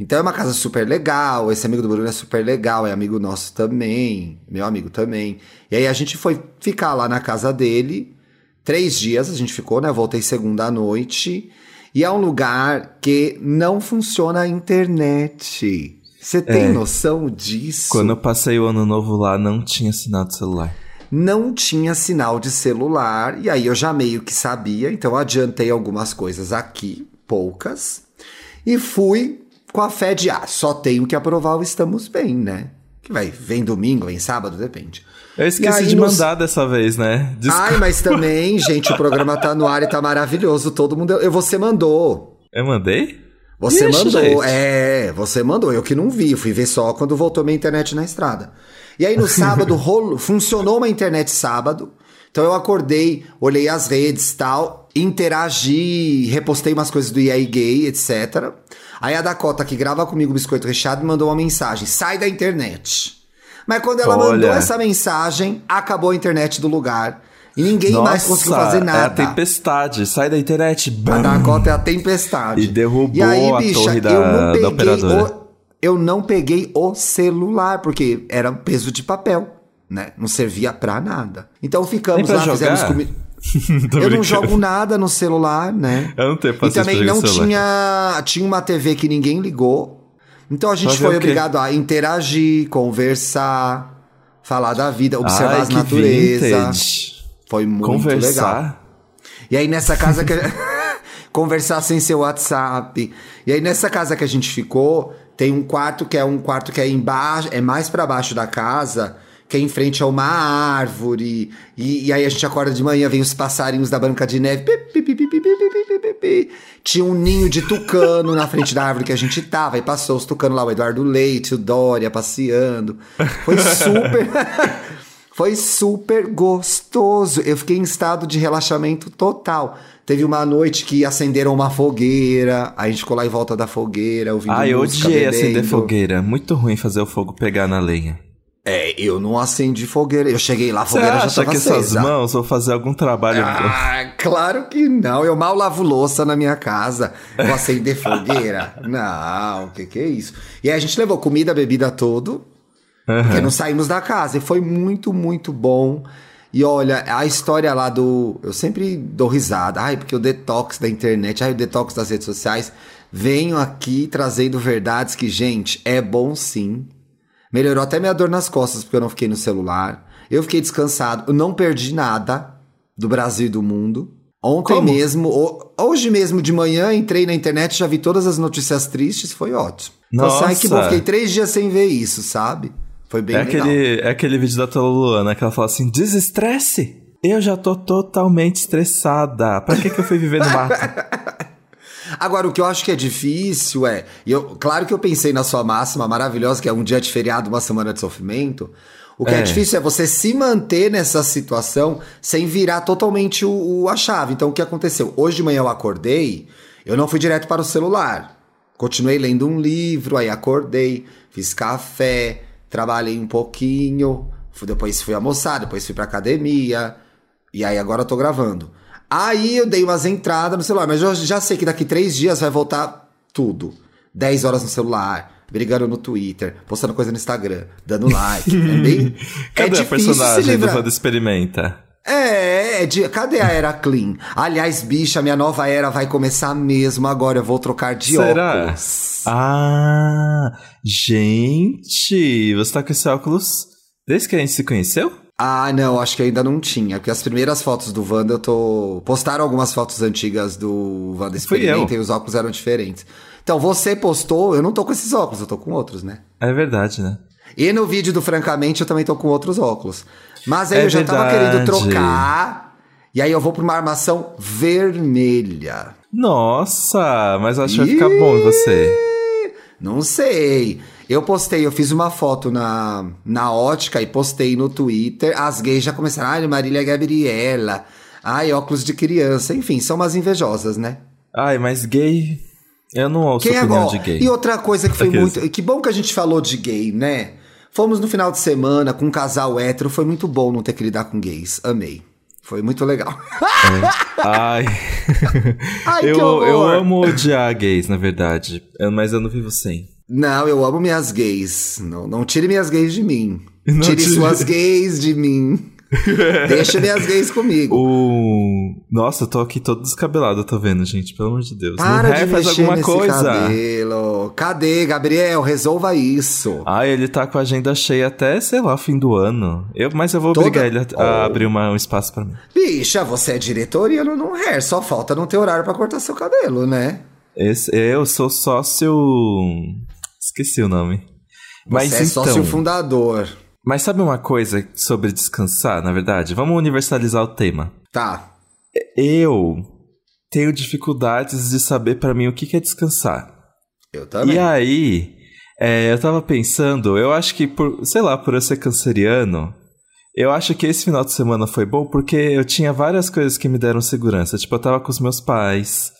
Então 0.00 0.16
é 0.16 0.22
uma 0.22 0.32
casa 0.32 0.54
super 0.54 0.88
legal. 0.88 1.52
Esse 1.52 1.66
amigo 1.66 1.82
do 1.82 1.88
Bruno 1.90 2.08
é 2.08 2.12
super 2.12 2.42
legal, 2.42 2.86
é 2.86 2.92
amigo 2.92 3.18
nosso 3.18 3.52
também, 3.52 4.38
meu 4.50 4.64
amigo 4.64 4.88
também. 4.88 5.36
E 5.70 5.76
aí 5.76 5.86
a 5.86 5.92
gente 5.92 6.16
foi 6.16 6.40
ficar 6.60 6.94
lá 6.94 7.10
na 7.10 7.20
casa 7.20 7.52
dele. 7.52 8.16
Três 8.64 8.98
dias 8.98 9.28
a 9.28 9.34
gente 9.34 9.52
ficou, 9.52 9.82
né? 9.82 9.92
Voltei 9.92 10.22
segunda 10.22 10.64
à 10.64 10.70
noite. 10.70 11.50
E 11.94 12.02
é 12.02 12.10
um 12.10 12.22
lugar 12.22 12.96
que 13.02 13.38
não 13.42 13.82
funciona 13.82 14.40
a 14.40 14.48
internet. 14.48 16.00
Você 16.18 16.40
tem 16.40 16.62
É. 16.64 16.72
noção 16.72 17.28
disso? 17.28 17.90
Quando 17.90 18.08
eu 18.08 18.16
passei 18.16 18.58
o 18.58 18.64
ano 18.64 18.86
novo 18.86 19.14
lá, 19.18 19.36
não 19.36 19.62
tinha 19.62 19.92
sinal 19.92 20.24
de 20.24 20.38
celular. 20.38 20.74
Não 21.16 21.54
tinha 21.54 21.94
sinal 21.94 22.40
de 22.40 22.50
celular, 22.50 23.38
e 23.40 23.48
aí 23.48 23.66
eu 23.66 23.74
já 23.74 23.92
meio 23.92 24.20
que 24.22 24.34
sabia, 24.34 24.90
então 24.92 25.16
adiantei 25.16 25.70
algumas 25.70 26.12
coisas 26.12 26.52
aqui, 26.52 27.08
poucas, 27.26 28.02
e 28.66 28.78
fui 28.78 29.40
com 29.72 29.80
a 29.80 29.88
fé 29.90 30.12
de, 30.14 30.28
ah, 30.28 30.42
só 30.46 30.74
tenho 30.74 31.06
que 31.06 31.14
aprovar 31.14 31.56
o 31.56 31.62
Estamos 31.62 32.08
Bem, 32.08 32.34
né? 32.34 32.70
Que 33.00 33.12
vai, 33.12 33.30
vem 33.30 33.62
domingo, 33.64 34.06
vem 34.06 34.18
sábado, 34.18 34.56
depende. 34.56 35.04
Eu 35.36 35.46
esqueci 35.46 35.78
aí 35.80 35.86
de 35.86 35.94
nos- 35.94 36.12
mandar 36.18 36.34
dessa 36.34 36.66
vez, 36.66 36.96
né? 36.96 37.34
Desculpa. 37.38 37.64
Ai, 37.68 37.76
mas 37.76 38.00
também, 38.00 38.58
gente, 38.60 38.92
o 38.92 38.96
programa 38.96 39.36
tá 39.36 39.54
no 39.54 39.68
ar 39.68 39.82
e 39.82 39.86
tá 39.88 40.00
maravilhoso, 40.02 40.70
todo 40.70 40.96
mundo... 40.96 41.12
Eu, 41.12 41.30
você 41.30 41.58
mandou. 41.58 42.40
Eu 42.52 42.64
mandei? 42.66 43.22
Você 43.60 43.88
Ixi, 43.88 44.04
mandou, 44.04 44.20
gente. 44.22 44.40
é, 44.44 45.12
você 45.12 45.42
mandou, 45.42 45.72
eu 45.72 45.82
que 45.82 45.94
não 45.94 46.10
vi, 46.10 46.34
fui 46.34 46.52
ver 46.52 46.66
só 46.66 46.92
quando 46.92 47.16
voltou 47.16 47.44
minha 47.44 47.54
internet 47.56 47.94
na 47.94 48.04
estrada. 48.04 48.52
E 48.98 49.04
aí 49.06 49.16
no 49.16 49.26
sábado 49.28 49.74
rolo, 49.76 50.18
funcionou 50.18 50.76
uma 50.78 50.88
internet 50.88 51.30
sábado, 51.30 51.90
então 52.30 52.44
eu 52.44 52.54
acordei, 52.54 53.24
olhei 53.40 53.68
as 53.68 53.86
redes 53.88 54.30
e 54.32 54.36
tal, 54.36 54.88
interagi, 54.94 56.26
repostei 56.26 56.72
umas 56.72 56.90
coisas 56.90 57.10
do 57.10 57.20
EA 57.20 57.38
Gay, 57.44 57.86
etc. 57.86 58.52
Aí 59.00 59.14
a 59.14 59.22
Dakota, 59.22 59.64
que 59.64 59.76
grava 59.76 60.06
comigo 60.06 60.30
o 60.30 60.34
Biscoito 60.34 60.66
Recheado, 60.66 61.00
me 61.02 61.08
mandou 61.08 61.28
uma 61.28 61.36
mensagem, 61.36 61.86
sai 61.86 62.18
da 62.18 62.28
internet. 62.28 63.16
Mas 63.66 63.82
quando 63.82 64.00
ela 64.00 64.16
Olha. 64.16 64.30
mandou 64.32 64.50
essa 64.50 64.76
mensagem, 64.78 65.62
acabou 65.68 66.10
a 66.10 66.14
internet 66.14 66.60
do 66.60 66.68
lugar. 66.68 67.22
E 67.56 67.62
ninguém 67.62 67.92
mais 67.92 68.24
conseguiu 68.24 68.54
fazer 68.56 68.78
É 68.78 68.80
a 68.80 68.84
nada. 68.84 69.26
tempestade. 69.26 70.06
Sai 70.06 70.28
da 70.28 70.36
internet. 70.36 70.90
A 70.90 71.10
Bam! 71.10 71.22
Dakota 71.22 71.70
é 71.70 71.72
a 71.72 71.78
tempestade. 71.78 72.60
E 72.62 72.66
derrubou 72.66 73.14
e 73.14 73.22
aí, 73.22 73.50
a 73.52 73.56
bicha, 73.58 73.74
torre 73.80 74.00
da- 74.00 74.10
eu 74.10 74.20
não 74.26 74.32
da 74.46 74.52
peguei 74.52 74.66
operadora. 74.66 75.34
o, 75.36 75.43
eu 75.84 75.98
não 75.98 76.22
peguei 76.22 76.70
o 76.74 76.94
celular, 76.94 77.82
porque 77.82 78.24
era 78.30 78.50
peso 78.50 78.90
de 78.90 79.02
papel, 79.02 79.54
né? 79.88 80.12
Não 80.16 80.26
servia 80.26 80.72
pra 80.72 80.98
nada. 80.98 81.50
Então 81.62 81.84
ficamos 81.84 82.26
lá, 82.26 82.40
fizemos 82.40 82.80
jogar? 82.80 82.86
comi... 82.88 83.08
Tô 83.90 83.98
Eu 83.98 84.08
não 84.08 84.22
jogo 84.22 84.56
nada 84.56 84.96
no 84.96 85.10
celular, 85.10 85.70
né? 85.70 86.14
Eu 86.16 86.30
não 86.30 86.36
tenho 86.38 86.54
E 86.54 86.70
também 86.70 87.04
não 87.04 87.20
tinha. 87.20 88.22
Tinha 88.24 88.46
uma 88.46 88.62
TV 88.62 88.94
que 88.94 89.06
ninguém 89.06 89.40
ligou. 89.40 90.10
Então 90.50 90.70
a 90.70 90.76
gente 90.76 90.96
foi 90.96 91.16
obrigado 91.16 91.58
a 91.58 91.70
interagir, 91.70 92.66
conversar, 92.70 94.08
falar 94.42 94.72
da 94.72 94.90
vida, 94.90 95.20
observar 95.20 95.56
Ai, 95.56 95.60
as 95.60 95.68
naturezas. 95.68 97.24
Foi 97.50 97.66
muito 97.66 97.86
legal. 97.86 98.00
Conversar. 98.00 98.84
E 99.50 99.56
aí 99.58 99.68
nessa 99.68 99.96
casa 99.98 100.24
que 100.24 100.32
conversar 101.30 101.82
sem 101.82 102.00
seu 102.00 102.20
WhatsApp. 102.20 103.12
E 103.46 103.52
aí 103.52 103.60
nessa 103.60 103.90
casa 103.90 104.16
que 104.16 104.24
a 104.24 104.26
gente 104.26 104.50
ficou, 104.50 105.14
tem 105.36 105.52
um 105.52 105.62
quarto 105.62 106.04
que 106.04 106.16
é 106.16 106.24
um 106.24 106.38
quarto 106.38 106.70
que 106.70 106.80
é 106.80 106.88
embaixo, 106.88 107.48
é 107.50 107.60
mais 107.60 107.88
para 107.88 108.06
baixo 108.06 108.34
da 108.34 108.46
casa, 108.46 109.16
que 109.48 109.56
é 109.56 109.60
em 109.60 109.68
frente 109.68 110.02
a 110.02 110.06
uma 110.06 110.24
árvore. 110.24 111.50
E, 111.76 112.06
e, 112.06 112.12
aí 112.12 112.24
a 112.24 112.28
gente 112.28 112.46
acorda 112.46 112.72
de 112.72 112.82
manhã, 112.82 113.08
vem 113.08 113.20
os 113.20 113.34
passarinhos 113.34 113.90
da 113.90 113.98
banca 113.98 114.26
de 114.26 114.38
Neve. 114.38 114.62
Pi, 114.62 115.02
pi, 115.02 115.14
pi, 115.14 116.50
Tinha 116.82 117.04
um 117.04 117.14
ninho 117.14 117.48
de 117.48 117.62
tucano 117.62 118.34
na 118.34 118.46
frente 118.46 118.74
da 118.74 118.84
árvore 118.84 119.04
que 119.04 119.12
a 119.12 119.16
gente 119.16 119.42
tava. 119.42 119.76
E 119.76 119.82
passou 119.82 120.16
os 120.16 120.24
tucanos 120.24 120.56
lá, 120.56 120.64
o 120.64 120.70
Eduardo 120.70 121.02
Leite, 121.02 121.54
o 121.54 121.58
Dória 121.58 122.10
passeando. 122.10 122.96
Foi 123.44 123.58
super. 123.58 124.28
Foi 125.34 125.56
super 125.56 126.28
gostoso. 126.28 127.40
Eu 127.40 127.56
fiquei 127.56 127.76
em 127.76 127.82
estado 127.82 128.24
de 128.24 128.38
relaxamento 128.38 129.10
total. 129.10 129.76
Teve 130.06 130.22
uma 130.24 130.44
noite 130.44 130.84
que 130.84 131.04
acenderam 131.04 131.54
uma 131.54 131.70
fogueira, 131.70 132.74
a 132.76 132.88
gente 132.88 132.98
ficou 132.98 133.16
lá 133.16 133.24
em 133.24 133.28
volta 133.30 133.56
da 133.56 133.66
fogueira, 133.66 134.34
ouvindo 134.34 134.52
Ah, 134.52 134.68
eu 134.68 134.80
música, 134.80 135.08
odiei 135.08 135.26
acender 135.26 135.64
fogueira. 135.64 136.20
Muito 136.20 136.54
ruim 136.54 136.76
fazer 136.76 137.00
o 137.00 137.06
fogo 137.06 137.32
pegar 137.32 137.66
na 137.66 137.80
lenha. 137.80 138.18
É, 138.66 138.94
eu 138.98 139.20
não 139.20 139.38
acendi 139.38 139.86
fogueira. 139.86 140.30
Eu 140.30 140.38
cheguei 140.38 140.72
lá, 140.72 140.82
a 140.82 140.86
Você 140.86 140.92
fogueira 140.92 141.18
já 141.18 141.24
acha 141.26 141.36
tava 141.36 141.50
que 141.50 141.56
essas 141.56 141.76
acesa. 141.76 142.00
mãos 142.02 142.32
vão 142.32 142.42
fazer 142.42 142.72
algum 142.72 142.94
trabalho? 142.94 143.44
Ah, 143.44 144.12
claro 144.18 144.68
que 144.68 144.88
não. 144.88 145.22
Eu 145.24 145.36
mal 145.36 145.54
lavo 145.54 145.82
louça 145.82 146.24
na 146.24 146.34
minha 146.34 146.56
casa. 146.56 147.12
Vou 147.36 147.54
acender 147.54 147.94
fogueira? 147.94 148.74
Não, 148.86 149.66
o 149.66 149.70
que 149.70 149.84
que 149.84 149.98
é 149.98 150.06
isso? 150.06 150.32
E 150.62 150.70
aí 150.70 150.76
a 150.76 150.80
gente 150.80 150.98
levou 150.98 151.18
comida, 151.18 151.52
bebida, 151.52 151.90
tudo. 151.90 152.42
Porque 153.04 153.40
não 153.42 153.50
saímos 153.50 153.86
da 153.86 154.00
casa. 154.00 154.38
E 154.38 154.40
foi 154.40 154.62
muito, 154.62 155.12
muito 155.12 155.52
bom. 155.52 156.02
E 156.54 156.62
olha, 156.62 157.02
a 157.08 157.26
história 157.26 157.74
lá 157.74 157.88
do. 157.88 158.36
Eu 158.40 158.52
sempre 158.52 158.96
dou 158.96 159.26
risada. 159.26 159.80
Ai, 159.80 159.96
porque 159.96 160.14
o 160.14 160.20
detox 160.20 160.78
da 160.78 160.88
internet, 160.88 161.42
ai, 161.42 161.50
o 161.50 161.54
detox 161.54 161.92
das 161.94 162.10
redes 162.10 162.24
sociais. 162.24 162.70
Venho 163.12 163.58
aqui 163.58 164.06
trazendo 164.06 164.56
verdades 164.58 165.16
que, 165.16 165.28
gente, 165.28 165.80
é 165.84 166.00
bom 166.00 166.36
sim. 166.36 166.86
Melhorou 167.52 167.82
até 167.82 167.98
minha 167.98 168.12
dor 168.12 168.28
nas 168.28 168.48
costas, 168.48 168.84
porque 168.84 168.94
eu 168.94 169.00
não 169.00 169.08
fiquei 169.08 169.26
no 169.26 169.34
celular. 169.36 170.08
Eu 170.30 170.42
fiquei 170.44 170.60
descansado. 170.60 171.24
Eu 171.26 171.34
não 171.34 171.52
perdi 171.52 171.92
nada 171.92 172.54
do 172.96 173.08
Brasil 173.08 173.46
e 173.46 173.50
do 173.50 173.60
mundo. 173.62 174.14
Ontem 174.42 174.74
Como? 174.74 174.92
mesmo, 174.92 175.28
ho- 175.30 175.72
hoje 175.80 176.08
mesmo 176.10 176.40
de 176.40 176.52
manhã, 176.52 176.92
entrei 176.94 177.26
na 177.26 177.34
internet, 177.34 177.76
já 177.76 177.86
vi 177.88 177.98
todas 177.98 178.26
as 178.28 178.38
notícias 178.38 178.86
tristes, 178.86 179.32
foi 179.32 179.52
ótimo. 179.54 179.96
Então, 180.12 180.26
Nossa. 180.26 180.44
sai 180.44 180.54
que 180.54 180.68
bom, 180.68 180.82
fiquei 180.84 181.00
três 181.00 181.32
dias 181.32 181.50
sem 181.50 181.68
ver 181.70 181.86
isso, 181.86 182.22
sabe? 182.22 182.70
Foi 183.14 183.22
bem 183.22 183.36
É 183.36 183.44
legal. 183.44 183.60
aquele, 183.66 184.00
é 184.00 184.08
aquele 184.10 184.36
vídeo 184.38 184.56
da 184.56 184.66
Tola 184.66 184.88
Luana 184.88 185.36
que 185.36 185.44
ela 185.44 185.52
fala 185.52 185.66
assim: 185.66 185.88
desestresse! 185.88 187.00
Eu 187.22 187.40
já 187.40 187.56
tô 187.56 187.76
totalmente 187.76 188.56
estressada. 188.56 189.60
Pra 189.60 189.76
que, 189.76 189.88
que 189.88 190.00
eu 190.00 190.04
fui 190.04 190.18
viver 190.18 190.40
no 190.40 190.50
mato? 190.50 190.74
Agora, 192.18 192.48
o 192.48 192.52
que 192.52 192.60
eu 192.60 192.64
acho 192.64 192.84
que 192.84 192.90
é 192.90 192.96
difícil 192.96 193.86
é. 193.86 194.04
Eu, 194.26 194.56
claro 194.58 194.84
que 194.84 194.92
eu 194.92 194.98
pensei 194.98 195.32
na 195.32 195.44
sua 195.44 195.62
máxima 195.62 196.08
maravilhosa, 196.08 196.60
que 196.60 196.68
é 196.68 196.72
um 196.72 196.82
dia 196.82 197.00
de 197.00 197.08
feriado, 197.12 197.48
uma 197.48 197.60
semana 197.60 197.92
de 197.94 198.00
sofrimento. 198.00 198.68
O 199.16 199.24
que 199.24 199.30
é, 199.32 199.38
É. 199.38 199.42
difícil 199.42 199.78
é 199.78 199.80
você 199.80 200.08
se 200.08 200.34
manter 200.34 200.90
nessa 200.90 201.22
situação 201.22 202.00
sem 202.20 202.46
virar 202.46 202.80
totalmente 202.80 203.44
o, 203.44 203.82
o- 203.84 203.88
a 203.88 203.94
chave. 203.96 204.32
Então, 204.32 204.48
o 204.48 204.52
que 204.52 204.60
aconteceu? 204.60 205.14
Hoje 205.16 205.36
de 205.36 205.42
manhã 205.44 205.58
eu 205.58 205.68
acordei, 205.68 206.48
eu 206.84 206.96
não 206.96 207.06
fui 207.06 207.20
direto 207.20 207.46
para 207.46 207.60
o 207.62 207.64
celular. 207.64 208.36
Continuei 208.76 209.18
lendo 209.18 209.46
um 209.46 209.60
livro, 209.60 210.16
aí 210.16 210.28
acordei, 210.28 211.06
fiz 211.30 211.54
café, 211.54 212.42
trabalhei 212.74 213.16
um 213.20 213.26
pouquinho, 213.28 214.28
depois 214.62 215.00
fui 215.00 215.14
almoçar, 215.14 215.60
depois 215.60 215.86
fui 215.86 215.94
pra 215.94 216.02
academia, 216.02 216.96
e 217.52 217.64
aí 217.64 217.78
agora 217.78 218.02
eu 218.02 218.04
tô 218.04 218.16
gravando. 218.16 218.68
Aí 219.08 219.58
eu 219.58 219.64
dei 219.64 219.84
umas 219.84 220.04
entradas 220.04 220.58
no 220.58 220.64
celular, 220.64 220.88
mas 220.88 221.00
eu 221.00 221.14
já 221.14 221.40
sei 221.40 221.56
que 221.56 221.64
daqui 221.64 221.84
três 221.84 222.16
dias 222.16 222.40
vai 222.40 222.50
voltar 222.50 223.08
tudo. 223.32 223.72
10 224.12 224.44
horas 224.44 224.64
no 224.64 224.68
celular, 224.68 225.44
brigando 225.52 225.86
no 225.86 225.96
Twitter, 225.96 226.56
postando 226.66 226.94
coisa 226.94 227.12
no 227.12 227.16
Instagram, 227.16 227.62
dando 227.86 228.10
like. 228.10 228.50
É 228.50 228.76
bem. 228.76 229.14
é 229.16 229.50
Cadê 229.54 229.78
a 229.78 229.82
difícil 229.82 230.12
se 230.12 230.18
personagem 230.18 230.58
do. 230.58 230.66
Wanda 230.66 230.88
Experimenta? 230.88 231.83
É, 232.06 232.82
é 232.82 232.86
de- 232.86 233.08
cadê 233.08 233.40
a 233.40 233.48
era 233.50 233.72
clean? 233.72 234.16
Aliás, 234.36 234.82
bicha, 234.82 235.22
minha 235.22 235.36
nova 235.36 235.66
era 235.68 235.88
vai 235.90 236.06
começar 236.06 236.54
mesmo 236.54 237.06
agora. 237.08 237.38
Eu 237.38 237.44
vou 237.44 237.58
trocar 237.58 237.94
de 237.94 238.12
Será? 238.16 238.62
óculos. 238.64 239.22
Ah, 239.26 240.50
gente, 240.84 242.54
você 242.54 242.72
tá 242.72 242.82
com 242.82 242.92
esse 242.92 243.08
óculos 243.08 243.66
desde 244.06 244.28
que 244.28 244.36
a 244.36 244.38
gente 244.38 244.52
se 244.52 244.64
conheceu? 244.64 245.12
Ah, 245.38 245.72
não, 245.72 245.98
acho 245.98 246.14
que 246.16 246.22
ainda 246.22 246.44
não 246.44 246.60
tinha. 246.60 246.98
Porque 246.98 247.10
as 247.10 247.22
primeiras 247.22 247.62
fotos 247.62 247.92
do 247.92 248.04
Wanda 248.08 248.34
eu 248.34 248.38
tô. 248.38 249.02
Postaram 249.04 249.42
algumas 249.42 249.72
fotos 249.72 250.00
antigas 250.02 250.56
do 250.56 251.16
Wanda 251.18 251.36
Experimenta 251.36 251.94
e 251.94 251.98
os 251.98 252.10
óculos 252.10 252.34
eram 252.34 252.50
diferentes. 252.50 253.04
Então, 253.42 253.58
você 253.58 253.96
postou, 253.96 254.54
eu 254.54 254.62
não 254.62 254.72
tô 254.72 254.84
com 254.84 254.92
esses 254.92 255.12
óculos, 255.12 255.40
eu 255.40 255.46
tô 255.46 255.58
com 255.58 255.72
outros, 255.72 256.02
né? 256.02 256.20
É 256.40 256.52
verdade, 256.52 257.02
né? 257.02 257.18
E 257.56 257.72
no 257.72 257.86
vídeo 257.86 258.12
do 258.12 258.22
Francamente 258.22 258.80
eu 258.80 258.86
também 258.86 259.04
tô 259.04 259.14
com 259.16 259.28
outros 259.28 259.58
óculos. 259.58 260.04
Mas 260.46 260.72
aí 260.72 260.80
É 260.80 260.84
eu 260.84 260.90
já 260.90 261.02
tava 261.04 261.28
verdade. 261.30 261.50
querendo 261.50 261.64
trocar. 261.66 262.76
E 263.14 263.22
aí 263.22 263.30
eu 263.30 263.40
vou 263.40 263.52
pra 263.52 263.62
uma 263.62 263.74
armação 263.74 264.34
vermelha. 264.38 265.94
Nossa, 266.12 267.38
mas 267.40 267.58
eu 267.58 267.64
acho 267.64 267.74
que 267.74 267.80
vai 267.80 267.88
ficar 267.88 268.08
bom 268.08 268.36
em 268.36 268.42
você. 268.42 268.92
Não 269.80 270.02
sei. 270.02 270.80
Eu 271.08 271.22
postei, 271.22 271.64
eu 271.66 271.70
fiz 271.72 271.90
uma 271.90 272.10
foto 272.10 272.50
na, 272.50 273.06
na 273.24 273.52
ótica 273.52 274.00
e 274.00 274.06
postei 274.06 274.56
no 274.56 274.68
Twitter. 274.68 275.34
As 275.40 275.60
gays 275.60 275.84
já 275.84 275.92
começaram, 275.92 276.28
ai, 276.30 276.46
Marília 276.46 276.82
Gabriela. 276.82 277.84
Ai, 278.22 278.52
óculos 278.52 278.82
de 278.82 278.94
criança. 278.94 279.54
Enfim, 279.54 279.80
são 279.80 279.96
umas 279.96 280.16
invejosas, 280.16 280.76
né? 280.76 280.98
Ai, 281.36 281.58
mas 281.58 281.84
gay. 281.84 282.40
Eu 282.94 283.08
não 283.08 283.22
ouço 283.22 283.46
Quem 283.46 283.56
é 283.56 283.60
opinião 283.62 283.86
ó, 283.86 283.90
de 283.90 283.98
gay. 283.98 284.18
E 284.22 284.28
outra 284.28 284.56
coisa 284.56 284.88
que 284.88 284.96
foi 284.96 285.10
muito. 285.10 285.40
Que 285.50 285.60
bom 285.60 285.80
que 285.80 285.88
a 285.88 285.92
gente 285.92 286.14
falou 286.14 286.40
de 286.40 286.56
gay, 286.56 286.90
né? 286.90 287.32
Fomos 287.74 287.98
no 287.98 288.06
final 288.06 288.30
de 288.30 288.38
semana 288.38 288.92
com 288.92 289.06
um 289.06 289.10
casal 289.10 289.58
hétero, 289.58 289.90
foi 289.90 290.04
muito 290.04 290.28
bom 290.28 290.52
não 290.52 290.62
ter 290.62 290.72
que 290.74 290.84
lidar 290.84 291.04
com 291.06 291.18
gays. 291.20 291.60
Amei. 291.64 292.02
Foi 292.40 292.62
muito 292.62 292.84
legal. 292.84 293.18
É. 293.42 294.22
Ai. 294.22 294.64
Ai, 295.84 296.04
eu, 296.10 296.18
eu 296.44 296.62
amo 296.62 297.00
odiar 297.00 297.52
gays, 297.56 297.88
na 297.88 297.96
verdade. 297.96 298.62
Eu- 298.78 298.92
mas 298.92 299.12
eu 299.12 299.20
não 299.20 299.28
vivo 299.30 299.50
sem. 299.50 299.88
Não, 300.08 300.46
eu 300.46 300.62
amo 300.64 300.78
minhas 300.78 301.10
gays. 301.10 301.78
Não, 301.82 302.06
não 302.06 302.24
tire 302.24 302.46
minhas 302.46 302.68
gays 302.70 302.92
de 302.92 303.02
mim. 303.02 303.40
Não 303.66 303.80
tire 303.80 303.96
tire- 303.96 304.14
suas 304.14 304.42
gays 304.44 305.00
de 305.00 305.14
mim. 305.14 305.72
Deixa 306.48 306.80
minhas 306.80 307.06
gays 307.06 307.30
comigo. 307.30 307.76
O... 307.76 308.74
Nossa, 308.90 309.24
eu 309.24 309.28
tô 309.28 309.40
aqui 309.40 309.60
todo 309.60 309.82
descabelado, 309.82 310.40
eu 310.40 310.44
tô 310.44 310.58
vendo, 310.58 310.84
gente. 310.84 311.14
Pelo 311.14 311.28
amor 311.30 311.40
de 311.42 311.54
Deus. 311.54 311.76
Para 311.76 312.08
não 312.08 312.26
de 312.26 312.30
faz 312.32 312.46
mexer 312.46 312.60
alguma 312.62 312.76
nesse 312.76 312.90
coisa. 312.90 313.22
cabelo. 313.24 314.32
Cadê, 314.36 314.86
Gabriel? 314.86 315.40
Resolva 315.42 315.94
isso. 315.94 316.62
Ai, 316.66 316.90
ele 316.90 317.08
tá 317.08 317.26
com 317.26 317.38
a 317.38 317.40
agenda 317.42 317.74
cheia 317.74 318.06
até, 318.08 318.40
sei 318.40 318.60
lá, 318.60 318.76
fim 318.76 318.98
do 318.98 319.14
ano. 319.14 319.66
Eu, 319.74 319.90
mas 319.94 320.12
eu 320.14 320.20
vou 320.20 320.32
Toda- 320.32 320.46
obrigar 320.48 320.66
ele 320.66 320.78
a, 320.78 320.82
a 321.02 321.22
Oh. 321.22 321.26
abrir 321.26 321.46
uma- 321.46 321.70
um 321.70 321.76
espaço 321.76 322.12
pra 322.12 322.24
mim. 322.24 322.34
Bicha, 322.54 323.04
você 323.04 323.32
é 323.32 323.38
diretoria 323.38 324.02
no 324.04 324.16
não 324.16 324.34
hair. 324.34 324.62
Só 324.62 324.80
falta 324.82 325.14
não 325.14 325.26
ter 325.26 325.36
horário 325.38 325.64
pra 325.64 325.74
cortar 325.74 326.00
seu 326.00 326.14
cabelo, 326.14 326.66
né? 326.66 327.00
Esse- 327.36 327.74
eu 327.74 328.04
sou 328.06 328.30
sócio. 328.30 328.94
Esqueci 330.20 330.62
o 330.62 330.68
nome. 330.68 331.02
Mas 331.68 331.90
você 331.90 331.94
é 331.96 332.06
então. 332.06 332.24
sócio 332.24 332.44
fundador. 332.44 333.28
Mas 333.64 333.82
sabe 333.82 334.02
uma 334.02 334.18
coisa 334.18 334.66
sobre 334.74 335.12
descansar, 335.12 335.82
na 335.82 335.92
verdade? 335.92 336.34
Vamos 336.34 336.56
universalizar 336.56 337.22
o 337.22 337.34
tema. 337.34 337.72
Tá. 337.90 338.34
Eu 338.96 339.56
tenho 340.30 340.52
dificuldades 340.52 341.50
de 341.50 341.60
saber 341.60 341.96
pra 341.96 342.12
mim 342.12 342.26
o 342.26 342.32
que 342.32 342.56
é 342.56 342.60
descansar. 342.60 343.32
Eu 343.92 344.06
também. 344.06 344.36
E 344.36 344.38
aí, 344.38 345.14
é, 345.58 345.92
eu 345.92 345.98
tava 345.98 346.20
pensando, 346.20 346.98
eu 346.98 347.12
acho 347.12 347.34
que 347.34 347.46
por, 347.46 347.84
sei 347.86 348.02
lá, 348.02 348.18
por 348.18 348.34
eu 348.34 348.40
ser 348.40 348.56
canceriano, 348.56 349.54
eu 350.14 350.30
acho 350.30 350.54
que 350.54 350.66
esse 350.66 350.84
final 350.84 351.04
de 351.04 351.12
semana 351.12 351.46
foi 351.46 351.64
bom 351.64 351.86
porque 351.86 352.16
eu 352.16 352.44
tinha 352.44 352.72
várias 352.72 353.08
coisas 353.08 353.38
que 353.38 353.48
me 353.48 353.58
deram 353.58 353.80
segurança. 353.80 354.36
Tipo, 354.36 354.56
eu 354.56 354.60
tava 354.60 354.80
com 354.80 354.90
os 354.90 355.00
meus 355.00 355.20
pais, 355.20 355.92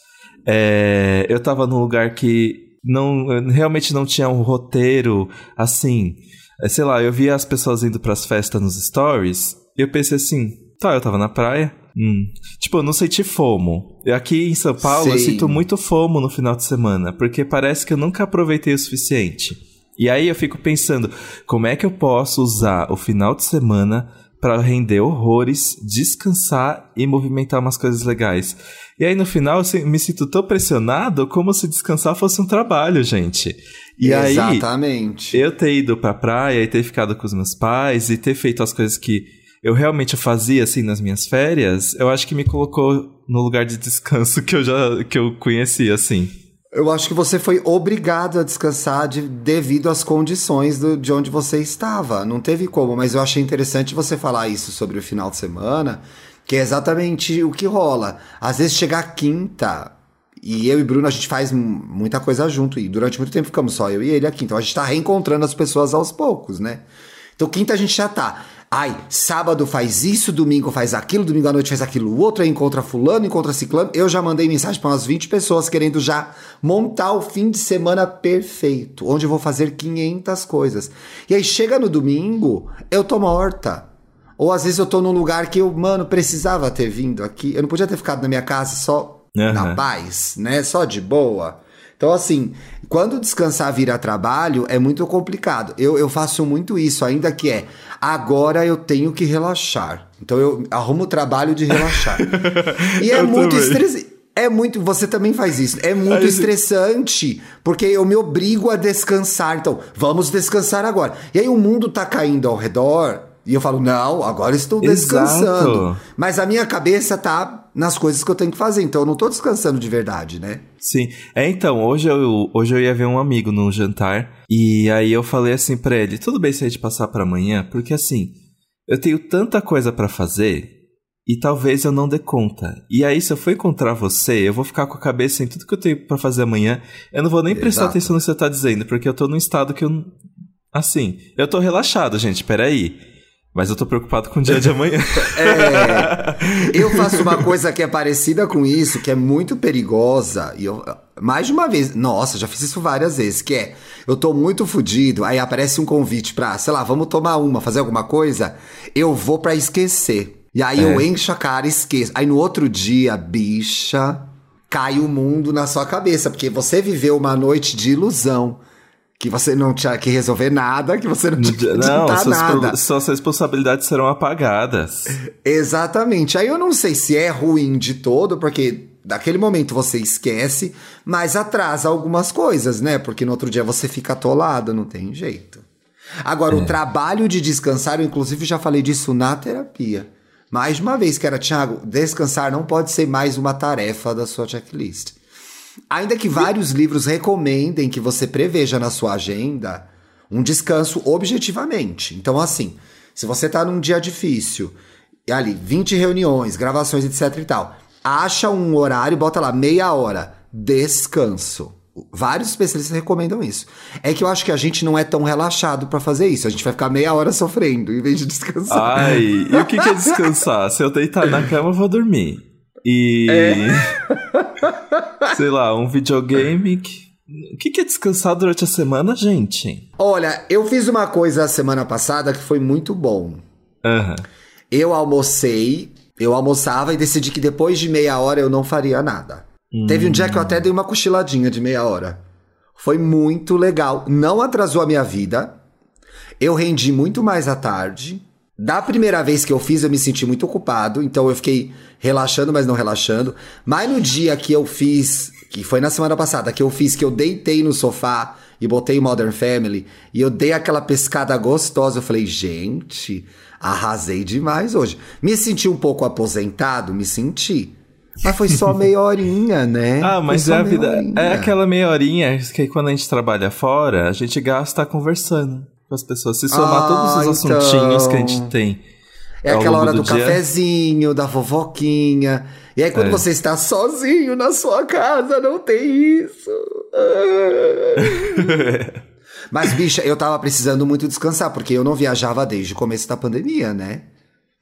é, 0.47 1.26
eu 1.28 1.40
tava 1.40 1.66
num 1.66 1.78
lugar 1.78 2.14
que 2.14 2.64
não 2.85 3.49
realmente 3.49 3.94
não 3.94 4.04
tinha 4.04 4.28
um 4.28 4.42
roteiro 4.42 5.28
assim. 5.56 6.16
É, 6.63 6.69
sei 6.69 6.85
lá, 6.85 7.03
eu 7.03 7.13
via 7.13 7.35
as 7.35 7.45
pessoas 7.45 7.83
indo 7.83 7.99
pras 8.01 8.25
festas 8.25 8.61
nos 8.61 8.83
stories 8.87 9.57
e 9.77 9.83
eu 9.83 9.91
pensei 9.91 10.17
assim, 10.17 10.53
tá, 10.79 10.95
eu 10.95 11.01
tava 11.01 11.19
na 11.19 11.29
praia. 11.29 11.75
Hum. 11.97 12.27
Tipo, 12.61 12.79
eu 12.79 12.83
não 12.83 12.93
senti 12.93 13.23
fomo. 13.23 14.01
Eu 14.05 14.15
Aqui 14.15 14.49
em 14.49 14.55
São 14.55 14.75
Paulo, 14.75 15.13
eu 15.13 15.19
Sim. 15.19 15.33
sinto 15.33 15.49
muito 15.49 15.77
fomo 15.77 16.21
no 16.21 16.29
final 16.29 16.57
de 16.57 16.65
semana, 16.65 17.13
porque 17.13 17.45
parece 17.45 17.87
que 17.87 17.93
eu 17.93 17.97
nunca 17.97 18.25
aproveitei 18.25 18.75
o 18.75 18.79
suficiente. 18.79 19.57
E 19.97 20.11
aí 20.11 20.29
eu 20.29 20.35
fico 20.35 20.59
pensando, 20.59 21.11
como 21.47 21.67
é 21.67 21.77
que 21.77 21.87
eu 21.87 21.91
posso 21.91 22.43
usar 22.43 22.91
o 22.91 22.97
final 22.97 23.35
de 23.35 23.45
semana 23.45 24.13
para 24.41 24.61
render 24.61 25.01
horrores, 25.01 25.77
descansar 25.87 26.91
e 26.97 27.07
movimentar 27.07 27.61
umas 27.61 27.77
coisas 27.77 28.03
legais? 28.03 28.57
E 28.99 29.05
aí 29.05 29.15
no 29.15 29.25
final 29.25 29.63
eu 29.63 29.87
me 29.87 29.99
sinto 29.99 30.27
tão 30.27 30.43
pressionado 30.43 31.27
como 31.29 31.55
se 31.55 31.69
descansar 31.69 32.17
fosse 32.17 32.41
um 32.41 32.47
trabalho, 32.47 33.03
gente. 33.05 33.55
E 33.99 34.13
aí 34.13 34.33
Exatamente. 34.33 35.37
eu 35.37 35.53
ter 35.53 35.73
ido 35.73 35.97
pra 35.97 36.13
praia 36.15 36.63
e 36.63 36.67
ter 36.67 36.83
ficado 36.83 37.15
com 37.15 37.27
os 37.27 37.33
meus 37.33 37.55
pais 37.55 38.11
e 38.11 38.17
ter 38.17 38.35
feito 38.35 38.63
as 38.63 38.73
coisas 38.73 38.99
que 38.99 39.25
eu 39.63 39.73
realmente 39.73 40.17
fazia 40.17 40.65
assim 40.65 40.83
nas 40.83 41.01
minhas 41.01 41.27
férias, 41.27 41.95
eu 41.95 42.11
acho 42.11 42.27
que 42.27 42.35
me 42.35 42.45
colocou 42.45 43.23
no 43.29 43.41
lugar 43.43 43.65
de 43.65 43.77
descanso 43.79 44.43
que 44.43 44.57
eu 44.57 44.65
já 44.65 45.03
que 45.09 45.19
eu 45.19 45.37
conhecia 45.39 45.95
assim. 45.95 46.29
Eu 46.73 46.91
acho 46.91 47.07
que 47.07 47.15
você 47.15 47.39
foi 47.39 47.61
obrigado 47.65 48.41
a 48.41 48.43
descansar 48.43 49.07
de- 49.07 49.23
devido 49.23 49.89
às 49.89 50.03
condições 50.03 50.77
do- 50.79 50.97
de 50.97 51.13
onde 51.13 51.31
você 51.31 51.61
estava. 51.61 52.25
Não 52.25 52.41
teve 52.41 52.67
como, 52.67 52.97
mas 52.97 53.15
eu 53.15 53.21
achei 53.21 53.41
interessante 53.41 53.95
você 53.95 54.17
falar 54.17 54.49
isso 54.49 54.73
sobre 54.73 54.99
o 54.99 55.03
final 55.03 55.31
de 55.31 55.37
semana, 55.37 56.03
que 56.45 56.57
é 56.57 56.59
exatamente 56.61 57.43
o 57.45 57.53
que 57.53 57.65
rola. 57.65 58.19
Às 58.41 58.59
vezes 58.59 58.75
chega 58.75 58.99
a 58.99 59.03
quinta, 59.05 59.93
e 60.47 60.69
eu 60.69 60.79
e 60.79 60.85
Bruno 60.85 61.07
a 61.07 61.11
gente 61.11 61.27
faz 61.27 61.51
muita 61.51 62.21
coisa 62.21 62.47
junto, 62.51 62.79
e 62.79 62.87
durante 62.87 63.19
muito 63.19 63.33
tempo 63.33 63.47
ficamos 63.47 63.73
só 63.73 63.91
eu 63.91 64.03
e 64.03 64.11
ele 64.11 64.27
aqui. 64.27 64.45
Então 64.45 64.59
a 64.59 64.61
gente 64.61 64.75
tá 64.75 64.85
reencontrando 64.85 65.43
as 65.43 65.55
pessoas 65.55 65.95
aos 65.95 66.13
poucos, 66.13 66.61
né? 66.61 66.81
Então 67.35 67.49
quinta 67.49 67.73
a 67.73 67.77
gente 67.77 67.97
já 67.97 68.09
tá. 68.09 68.45
Ai, 68.71 68.95
sábado 69.09 69.67
faz 69.67 70.05
isso, 70.05 70.31
domingo 70.31 70.71
faz 70.71 70.93
aquilo, 70.93 71.25
domingo 71.25 71.49
à 71.49 71.53
noite 71.53 71.71
faz 71.71 71.81
aquilo 71.81 72.19
outro, 72.19 72.43
aí 72.43 72.51
encontra 72.51 72.83
fulano, 72.83 73.25
encontra 73.25 73.55
ciclano. 73.55 73.91
Eu 73.95 74.07
já 74.07 74.21
mandei 74.21 74.47
mensagem 74.47 74.79
para 74.81 74.91
umas 74.91 75.07
20 75.07 75.29
pessoas 75.29 75.71
querendo 75.71 75.99
já 75.99 76.35
montar 76.61 77.13
o 77.13 77.23
fim 77.23 77.51
de 77.51 77.57
semana 77.57 78.07
perfeito, 78.07 79.09
onde 79.09 79.25
eu 79.25 79.31
vou 79.31 79.39
fazer 79.39 79.77
500 79.77 80.45
coisas. 80.45 80.91
E 81.27 81.35
aí 81.35 81.43
chega 81.43 81.79
no 81.79 81.89
domingo, 81.89 82.71
eu 82.91 83.03
tô 83.03 83.19
morta. 83.19 83.89
Ou 84.37 84.53
às 84.53 84.65
vezes 84.65 84.79
eu 84.79 84.87
tô 84.87 85.01
num 85.01 85.13
lugar 85.13 85.49
que 85.49 85.61
eu, 85.61 85.73
mano, 85.73 86.05
precisava 86.05 86.71
ter 86.71 86.91
vindo 86.91 87.25
aqui. 87.25 87.55
Eu 87.55 87.63
não 87.63 87.69
podia 87.69 87.87
ter 87.87 87.97
ficado 87.97 88.21
na 88.23 88.29
minha 88.29 88.43
casa 88.43 88.77
só 88.77 89.24
na 89.35 89.50
Aham. 89.50 89.75
paz, 89.75 90.35
né? 90.38 90.62
Só 90.62 90.85
de 90.85 91.00
boa. 91.00 91.59
Então, 91.97 92.12
assim, 92.12 92.53
quando 92.88 93.19
descansar 93.21 93.73
vira 93.73 93.97
trabalho, 93.99 94.67
é 94.69 94.79
muito 94.79 95.07
complicado. 95.07 95.75
Eu, 95.79 95.99
eu 95.99 96.09
faço 96.09 96.45
muito 96.45 96.79
isso, 96.79 97.05
ainda 97.05 97.33
que 97.33 97.50
é 97.50 97.64
agora 98.00 98.64
eu 98.67 98.76
tenho 98.76 99.12
que 99.12 99.25
relaxar. 99.25 100.09
Então 100.21 100.38
eu 100.38 100.64
arrumo 100.71 101.05
o 101.05 101.07
trabalho 101.07 101.55
de 101.55 101.64
relaxar. 101.64 102.19
e 103.03 103.11
é 103.11 103.21
Eu 103.21 103.26
muito 103.26 103.57
estressante. 103.57 104.12
É 104.37 104.49
muito. 104.49 104.81
Você 104.81 105.07
também 105.07 105.33
faz 105.33 105.61
isso. 105.61 105.79
É 105.83 105.95
muito 105.95 106.23
Aí- 106.23 106.29
estressante. 106.29 107.41
Porque 107.62 107.87
eu 107.87 108.05
me 108.05 108.17
obrigo 108.17 108.69
a 108.69 108.76
descansar. 108.76 109.57
Então, 109.59 109.79
vamos 109.95 110.29
descansar 110.31 110.85
agora. 110.85 111.14
E 111.33 111.38
aí 111.38 111.49
o 111.49 111.57
mundo 111.57 111.88
tá 111.88 112.05
caindo 112.05 112.49
ao 112.49 112.57
redor. 112.57 113.21
E 113.47 113.55
eu 113.55 113.61
falo, 113.61 113.79
não, 113.79 114.25
agora 114.25 114.57
estou 114.57 114.81
descansando. 114.81 115.71
Exato. 115.91 115.97
Mas 116.17 116.38
a 116.41 116.47
minha 116.47 116.67
cabeça 116.67 117.17
tá 117.17 117.63
nas 117.75 117.99
coisas 117.99 118.23
que 118.23 118.31
eu 118.31 118.35
tenho 118.35 118.50
que 118.50 118.59
fazer. 118.59 118.83
Então 118.83 119.02
eu 119.02 119.07
não 119.07 119.16
tô 119.16 119.28
descansando 119.28 119.81
de 119.81 119.88
verdade, 119.88 120.38
né? 120.38 120.61
Sim. 120.78 121.09
É, 121.35 121.49
então, 121.49 121.83
hoje 121.85 122.09
eu, 122.09 122.50
hoje 122.54 122.75
eu 122.75 122.81
ia 122.81 122.95
ver 122.95 123.07
um 123.07 123.19
amigo 123.19 123.50
no 123.50 123.73
jantar 123.73 124.45
e 124.49 124.90
aí 124.90 125.12
eu 125.12 125.23
falei 125.23 125.54
assim 125.54 125.76
pra 125.76 125.97
ele: 125.97 126.19
tudo 126.19 126.38
bem 126.38 126.52
se 126.52 126.64
a 126.64 126.69
gente 126.69 126.78
passar 126.78 127.09
pra 127.09 127.25
amanhã, 127.25 127.66
porque 127.71 127.95
assim, 127.95 128.33
eu 128.87 129.00
tenho 129.00 129.19
tanta 129.19 129.61
coisa 129.61 129.90
pra 129.90 130.09
fazer 130.09 130.71
e 131.26 131.38
talvez 131.38 131.85
eu 131.85 131.93
não 131.93 132.07
dê 132.07 132.19
conta. 132.19 132.85
E 132.90 133.02
aí, 133.02 133.21
se 133.21 133.33
eu 133.33 133.37
for 133.37 133.50
encontrar 133.50 133.95
você, 133.95 134.47
eu 134.47 134.52
vou 134.52 134.64
ficar 134.64 134.87
com 134.87 134.95
a 134.95 135.00
cabeça 135.00 135.43
em 135.43 135.47
tudo 135.47 135.66
que 135.66 135.73
eu 135.73 135.81
tenho 135.81 136.07
pra 136.07 136.19
fazer 136.19 136.43
amanhã. 136.43 136.83
Eu 137.11 137.23
não 137.23 137.31
vou 137.31 137.43
nem 137.43 137.54
prestar 137.54 137.83
Exato. 137.83 137.90
atenção 137.93 138.14
no 138.14 138.21
que 138.21 138.26
você 138.26 138.35
tá 138.35 138.49
dizendo, 138.49 138.85
porque 138.85 139.09
eu 139.09 139.14
tô 139.14 139.26
num 139.26 139.37
estado 139.37 139.73
que 139.73 139.85
eu. 139.85 140.04
Assim, 140.71 141.19
eu 141.38 141.49
tô 141.49 141.59
relaxado, 141.59 142.19
gente, 142.19 142.45
peraí. 142.45 143.13
Mas 143.55 143.71
eu 143.71 143.77
tô 143.77 143.87
preocupado 143.87 144.31
com 144.31 144.41
o 144.41 144.43
dia 144.43 144.61
de 144.61 144.69
amanhã. 144.69 144.99
É, 145.39 146.37
eu 146.73 146.91
faço 146.91 147.23
uma 147.23 147.37
coisa 147.43 147.73
que 147.73 147.83
é 147.83 147.87
parecida 147.87 148.47
com 148.47 148.65
isso, 148.67 149.01
que 149.01 149.11
é 149.11 149.15
muito 149.15 149.57
perigosa. 149.57 150.55
E 150.59 150.65
eu, 150.65 150.85
mais 151.21 151.47
de 151.47 151.53
uma 151.53 151.69
vez, 151.69 151.95
nossa, 151.95 152.37
já 152.39 152.47
fiz 152.49 152.63
isso 152.63 152.81
várias 152.81 153.17
vezes, 153.17 153.43
que 153.43 153.55
é, 153.55 153.75
eu 154.07 154.17
tô 154.17 154.33
muito 154.35 154.67
fudido, 154.67 155.25
aí 155.25 155.39
aparece 155.39 155.81
um 155.81 155.85
convite 155.85 156.35
pra, 156.35 156.57
sei 156.59 156.73
lá, 156.73 156.83
vamos 156.83 157.07
tomar 157.07 157.37
uma, 157.37 157.61
fazer 157.61 157.79
alguma 157.81 158.05
coisa, 158.05 158.57
eu 158.95 159.15
vou 159.15 159.39
pra 159.39 159.55
esquecer. 159.55 160.45
E 160.55 160.63
aí 160.63 160.81
eu 160.83 161.01
É. 161.01 161.05
encho 161.05 161.33
a 161.33 161.35
cara 161.37 161.67
e 161.67 161.69
esqueço. 161.71 162.13
Aí 162.15 162.27
no 162.27 162.37
outro 162.37 162.69
dia, 162.69 163.17
bicha, 163.17 164.21
cai 164.71 164.99
o 164.99 165.09
mundo 165.09 165.53
na 165.53 165.67
sua 165.67 165.85
cabeça, 165.87 166.31
porque 166.31 166.49
você 166.51 166.81
viveu 166.83 167.17
uma 167.17 167.37
noite 167.37 167.77
de 167.77 167.91
ilusão. 167.93 168.59
Que 169.18 169.30
você 169.30 169.54
não 169.54 169.73
tinha 169.73 169.97
que 169.97 170.11
resolver 170.11 170.50
nada, 170.50 170.99
que 170.99 171.09
você 171.09 171.30
não 171.30 171.40
tinha 171.40 171.56
que 171.56 171.66
Não, 171.66 172.09
suas, 172.09 172.26
nada. 172.26 172.76
suas 172.76 173.06
responsabilidades 173.06 173.87
serão 173.87 174.06
apagadas. 174.06 175.04
Exatamente. 175.44 176.37
Aí 176.37 176.47
eu 176.47 176.59
não 176.59 176.73
sei 176.73 176.94
se 176.94 177.16
é 177.16 177.30
ruim 177.30 177.78
de 177.78 177.94
todo, 177.94 178.37
porque 178.38 178.88
daquele 179.04 179.38
momento 179.38 179.75
você 179.75 179.99
esquece, 179.99 180.75
mas 181.04 181.37
atrasa 181.37 181.88
algumas 181.88 182.33
coisas, 182.33 182.80
né? 182.80 182.99
Porque 182.99 183.25
no 183.25 183.33
outro 183.33 183.49
dia 183.49 183.62
você 183.64 183.88
fica 183.88 184.12
atolado, 184.12 184.75
não 184.75 184.85
tem 184.85 185.14
jeito. 185.14 185.61
Agora, 186.25 186.54
o 186.54 186.66
trabalho 186.66 187.26
de 187.26 187.40
descansar, 187.40 187.99
eu 188.00 188.06
inclusive 188.06 188.44
já 188.44 188.59
falei 188.59 188.83
disso 188.83 189.14
na 189.14 189.35
terapia. 189.37 190.09
Mais 190.50 190.78
uma 190.78 190.97
vez 190.97 191.18
que 191.18 191.26
era, 191.26 191.38
Thiago, 191.38 191.80
descansar 191.85 192.52
não 192.52 192.62
pode 192.62 192.90
ser 192.90 193.06
mais 193.06 193.37
uma 193.37 193.54
tarefa 193.54 194.14
da 194.14 194.26
sua 194.26 194.47
checklist. 194.47 195.12
Ainda 195.88 196.16
que 196.16 196.28
vários 196.28 196.71
livros 196.71 197.07
recomendem 197.07 197.88
que 197.88 198.00
você 198.00 198.26
preveja 198.26 198.78
na 198.78 198.90
sua 198.90 199.14
agenda 199.14 199.88
um 200.31 200.43
descanso 200.43 201.02
objetivamente. 201.04 202.14
Então, 202.14 202.38
assim, 202.38 202.76
se 203.14 203.26
você 203.26 203.49
tá 203.49 203.64
num 203.64 203.81
dia 203.81 204.00
difícil, 204.00 204.73
ali, 205.31 205.54
20 205.54 205.97
reuniões, 205.97 206.57
gravações, 206.57 207.04
etc 207.04 207.38
e 207.38 207.45
tal, 207.45 207.76
acha 208.02 208.50
um 208.50 208.75
horário, 208.76 209.16
bota 209.16 209.40
lá, 209.40 209.52
meia 209.52 209.93
hora, 209.93 210.35
descanso. 210.52 211.73
Vários 212.12 212.49
especialistas 212.49 212.95
recomendam 212.95 213.40
isso. 213.40 213.66
É 214.02 214.12
que 214.12 214.25
eu 214.25 214.28
acho 214.28 214.45
que 214.45 214.50
a 214.50 214.57
gente 214.57 214.85
não 214.85 214.99
é 214.99 215.04
tão 215.04 215.23
relaxado 215.23 215.87
pra 215.87 216.00
fazer 216.00 216.26
isso. 216.26 216.47
A 216.47 216.50
gente 216.50 216.64
vai 216.64 216.73
ficar 216.73 216.90
meia 216.90 217.14
hora 217.14 217.31
sofrendo 217.31 217.93
em 217.93 218.02
vez 218.02 218.19
de 218.19 218.26
descansar. 218.26 218.99
Ai, 218.99 219.23
e 219.23 219.57
o 219.57 219.64
que 219.64 219.78
que 219.78 219.88
é 219.88 219.95
descansar? 219.95 220.69
Se 220.71 220.83
eu 220.83 220.90
deitar 220.90 221.26
na 221.28 221.47
cama, 221.47 221.69
eu 221.69 221.73
vou 221.73 221.88
dormir. 221.88 222.54
E. 222.85 223.26
Sei 225.37 225.50
lá, 225.50 225.75
um 225.75 225.88
videogame. 225.88 226.76
que- 226.76 227.05
O 227.55 227.57
que, 227.59 227.71
que 227.71 227.81
é 227.81 227.85
descansar 227.85 228.35
durante 228.37 228.64
a 228.64 228.67
semana, 228.67 229.17
gente? 229.17 229.91
Olha, 229.99 230.45
eu 230.50 230.64
fiz 230.67 230.88
uma 230.88 231.07
coisa 231.07 231.45
a 231.45 231.49
semana 231.49 231.85
passada 231.85 232.33
que 232.33 232.38
foi 232.41 232.59
muito 232.61 232.95
bom. 232.95 233.35
Aham. 233.85 234.17
Eu 234.71 234.93
almocei, 234.93 235.93
eu 236.19 236.35
almoçava 236.35 236.93
e 236.93 236.97
decidi 236.97 237.31
que 237.31 237.41
depois 237.41 237.79
de 237.79 237.88
meia 237.88 238.19
hora 238.19 238.41
eu 238.41 238.50
não 238.50 238.62
faria 238.64 239.03
nada. 239.03 239.45
Teve 239.88 240.07
um 240.07 240.11
dia 240.11 240.29
que 240.29 240.37
eu 240.38 240.43
até 240.43 240.61
dei 240.61 240.71
uma 240.71 240.85
cochiladinha 240.85 241.50
de 241.50 241.61
meia 241.61 241.85
hora. 241.85 242.21
Foi 242.76 242.97
muito 242.99 243.57
legal. 243.57 244.05
Não 244.09 244.41
atrasou 244.41 244.83
a 244.83 244.87
minha 244.87 245.03
vida. 245.03 245.55
Eu 246.41 246.55
rendi 246.55 246.93
muito 246.93 247.23
mais 247.25 247.49
à 247.49 247.57
tarde. 247.57 248.23
Da 248.57 248.81
primeira 248.81 249.21
vez 249.21 249.45
que 249.45 249.53
eu 249.53 249.59
fiz, 249.59 249.83
eu 249.83 249.91
me 249.91 249.99
senti 249.99 250.25
muito 250.25 250.47
ocupado, 250.47 251.03
então 251.03 251.29
eu 251.29 251.35
fiquei 251.35 251.73
relaxando, 251.99 252.53
mas 252.53 252.67
não 252.67 252.75
relaxando. 252.75 253.35
Mas 253.67 253.91
no 253.91 254.01
dia 254.01 254.37
que 254.37 254.53
eu 254.53 254.65
fiz, 254.65 255.33
que 255.51 255.65
foi 255.65 255.81
na 255.81 255.91
semana 255.91 256.17
passada, 256.17 256.53
que 256.53 256.63
eu 256.63 256.71
fiz, 256.71 256.95
que 256.95 257.05
eu 257.05 257.11
deitei 257.11 257.65
no 257.65 257.73
sofá 257.73 258.37
e 258.61 258.69
botei 258.69 259.01
Modern 259.01 259.33
Family, 259.33 259.87
e 260.13 260.21
eu 260.21 260.31
dei 260.31 260.53
aquela 260.53 260.81
pescada 260.81 261.37
gostosa, 261.37 261.99
eu 261.99 262.03
falei, 262.03 262.25
gente, 262.27 263.27
arrasei 263.59 264.23
demais 264.23 264.77
hoje. 264.77 264.99
Me 265.21 265.37
senti 265.37 265.69
um 265.69 265.77
pouco 265.77 266.05
aposentado, 266.05 266.95
me 266.95 267.05
senti. 267.05 267.77
Mas 268.23 268.37
foi 268.37 268.49
só 268.49 268.73
meia 268.79 269.01
horinha, 269.01 269.67
né? 269.67 270.01
Ah, 270.01 270.21
mas 270.21 270.49
é 270.49 270.55
a 270.55 270.63
vida. 270.63 270.89
horinha. 270.89 271.15
É 271.17 271.33
aquela 271.35 271.67
meia 271.67 271.91
horinha 271.91 272.39
que 272.39 272.69
quando 272.69 272.87
a 272.87 272.91
gente 272.91 273.09
trabalha 273.09 273.51
fora, 273.51 274.09
a 274.09 274.13
gente 274.13 274.41
gasta 274.41 274.87
conversando 274.87 275.74
as 275.95 276.03
pessoas. 276.03 276.41
Se 276.41 276.49
somar 276.49 276.85
Ah, 276.85 276.89
todos 276.89 277.29
os 277.29 277.39
assuntinhos 277.45 278.07
que 278.07 278.15
a 278.15 278.19
gente 278.19 278.35
então. 278.35 278.49
tem. 278.49 278.81
É 279.43 279.53
aquela 279.53 279.79
hora 279.79 279.93
do, 279.93 280.03
dia. 280.03 280.21
cafezinho, 280.25 281.13
da 281.13 281.29
fofoquinha. 281.29 282.47
E 282.77 282.83
aí, 282.83 282.91
quando 282.91 283.09
É. 283.09 283.11
você 283.11 283.31
está 283.31 283.57
sozinho 283.57 284.35
na 284.35 284.53
sua 284.53 284.85
casa, 284.87 285.39
não 285.39 285.59
tem 285.59 286.25
isso. 286.25 286.51
Mas, 289.51 289.73
bicha, 289.75 290.03
eu 290.03 290.17
tava 290.17 290.39
precisando 290.39 290.87
muito 290.87 291.07
descansar, 291.07 291.53
porque 291.53 291.75
eu 291.75 291.85
não 291.85 291.95
viajava 291.95 292.47
desde 292.47 292.73
o 292.73 292.77
começo 292.77 293.07
da 293.09 293.17
pandemia, 293.17 293.75
né? 293.75 294.03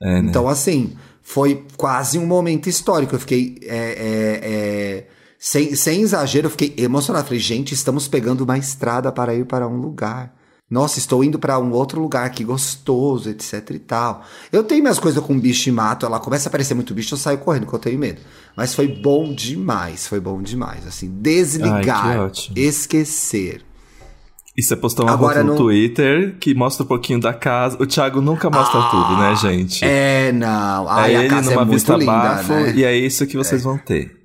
É, 0.02 0.20
né? 0.20 0.28
Então, 0.28 0.48
assim, 0.48 0.96
foi 1.22 1.64
quase 1.76 2.18
um 2.18 2.26
momento 2.26 2.68
histórico. 2.68 3.14
Eu 3.14 3.20
fiquei. 3.20 3.58
é, 3.62 3.76
é, 3.76 4.40
é, 4.42 5.06
sem, 5.38 5.74
sem 5.74 6.02
exagero, 6.02 6.46
eu 6.46 6.50
fiquei 6.50 6.74
emocionado. 6.76 7.24
Falei, 7.26 7.40
gente, 7.40 7.72
estamos 7.72 8.08
pegando 8.08 8.42
uma 8.42 8.58
estrada 8.58 9.10
para 9.12 9.34
ir 9.34 9.46
para 9.46 9.66
um 9.66 9.76
lugar. 9.76 10.34
Nossa, 10.72 10.98
estou 10.98 11.22
indo 11.22 11.38
para 11.38 11.58
um 11.58 11.70
outro 11.72 12.00
lugar, 12.00 12.30
que 12.30 12.42
gostoso, 12.42 13.28
etc 13.28 13.68
e 13.72 13.78
tal. 13.78 14.22
Eu 14.50 14.64
tenho 14.64 14.80
minhas 14.80 14.98
coisas 14.98 15.22
com 15.22 15.38
bicho 15.38 15.68
e 15.68 15.72
mato, 15.72 16.06
ela 16.06 16.18
começa 16.18 16.48
a 16.48 16.50
aparecer 16.50 16.72
muito 16.72 16.94
bicho, 16.94 17.12
eu 17.12 17.18
saio 17.18 17.36
correndo, 17.36 17.64
porque 17.64 17.76
eu 17.76 17.80
tenho 17.80 17.98
medo. 17.98 18.22
Mas 18.56 18.74
foi 18.74 18.88
bom 18.88 19.34
demais, 19.34 20.06
foi 20.06 20.18
bom 20.18 20.40
demais. 20.40 20.86
Assim, 20.86 21.08
Ai, 21.08 21.20
desligar, 21.20 22.20
ótimo. 22.20 22.56
esquecer. 22.58 23.60
E 24.56 24.62
você 24.62 24.74
postou 24.74 25.04
uma 25.04 25.12
Agora 25.12 25.34
foto 25.40 25.44
no 25.46 25.50
não- 25.52 25.56
Twitter 25.58 26.36
que 26.40 26.54
mostra 26.54 26.84
um 26.84 26.86
pouquinho 26.86 27.20
da 27.20 27.34
casa. 27.34 27.76
O 27.78 27.86
Thiago 27.86 28.22
nunca 28.22 28.48
mostra 28.48 28.80
tudo, 28.90 29.16
né, 29.18 29.36
gente? 29.36 29.84
É, 29.84 30.32
não. 30.32 30.88
Ai, 30.88 31.14
é 31.14 31.16
a 31.16 31.20
ele 31.20 31.28
casa 31.28 31.50
é 31.50 31.54
numa 31.54 31.64
muito 31.66 31.74
vista 31.74 31.94
linda, 31.96 32.12
bafo 32.12 32.52
né? 32.54 32.72
e 32.76 32.82
é 32.84 32.96
isso 32.96 33.26
que 33.26 33.36
vocês 33.36 33.62
vão 33.62 33.76
ter. 33.76 34.22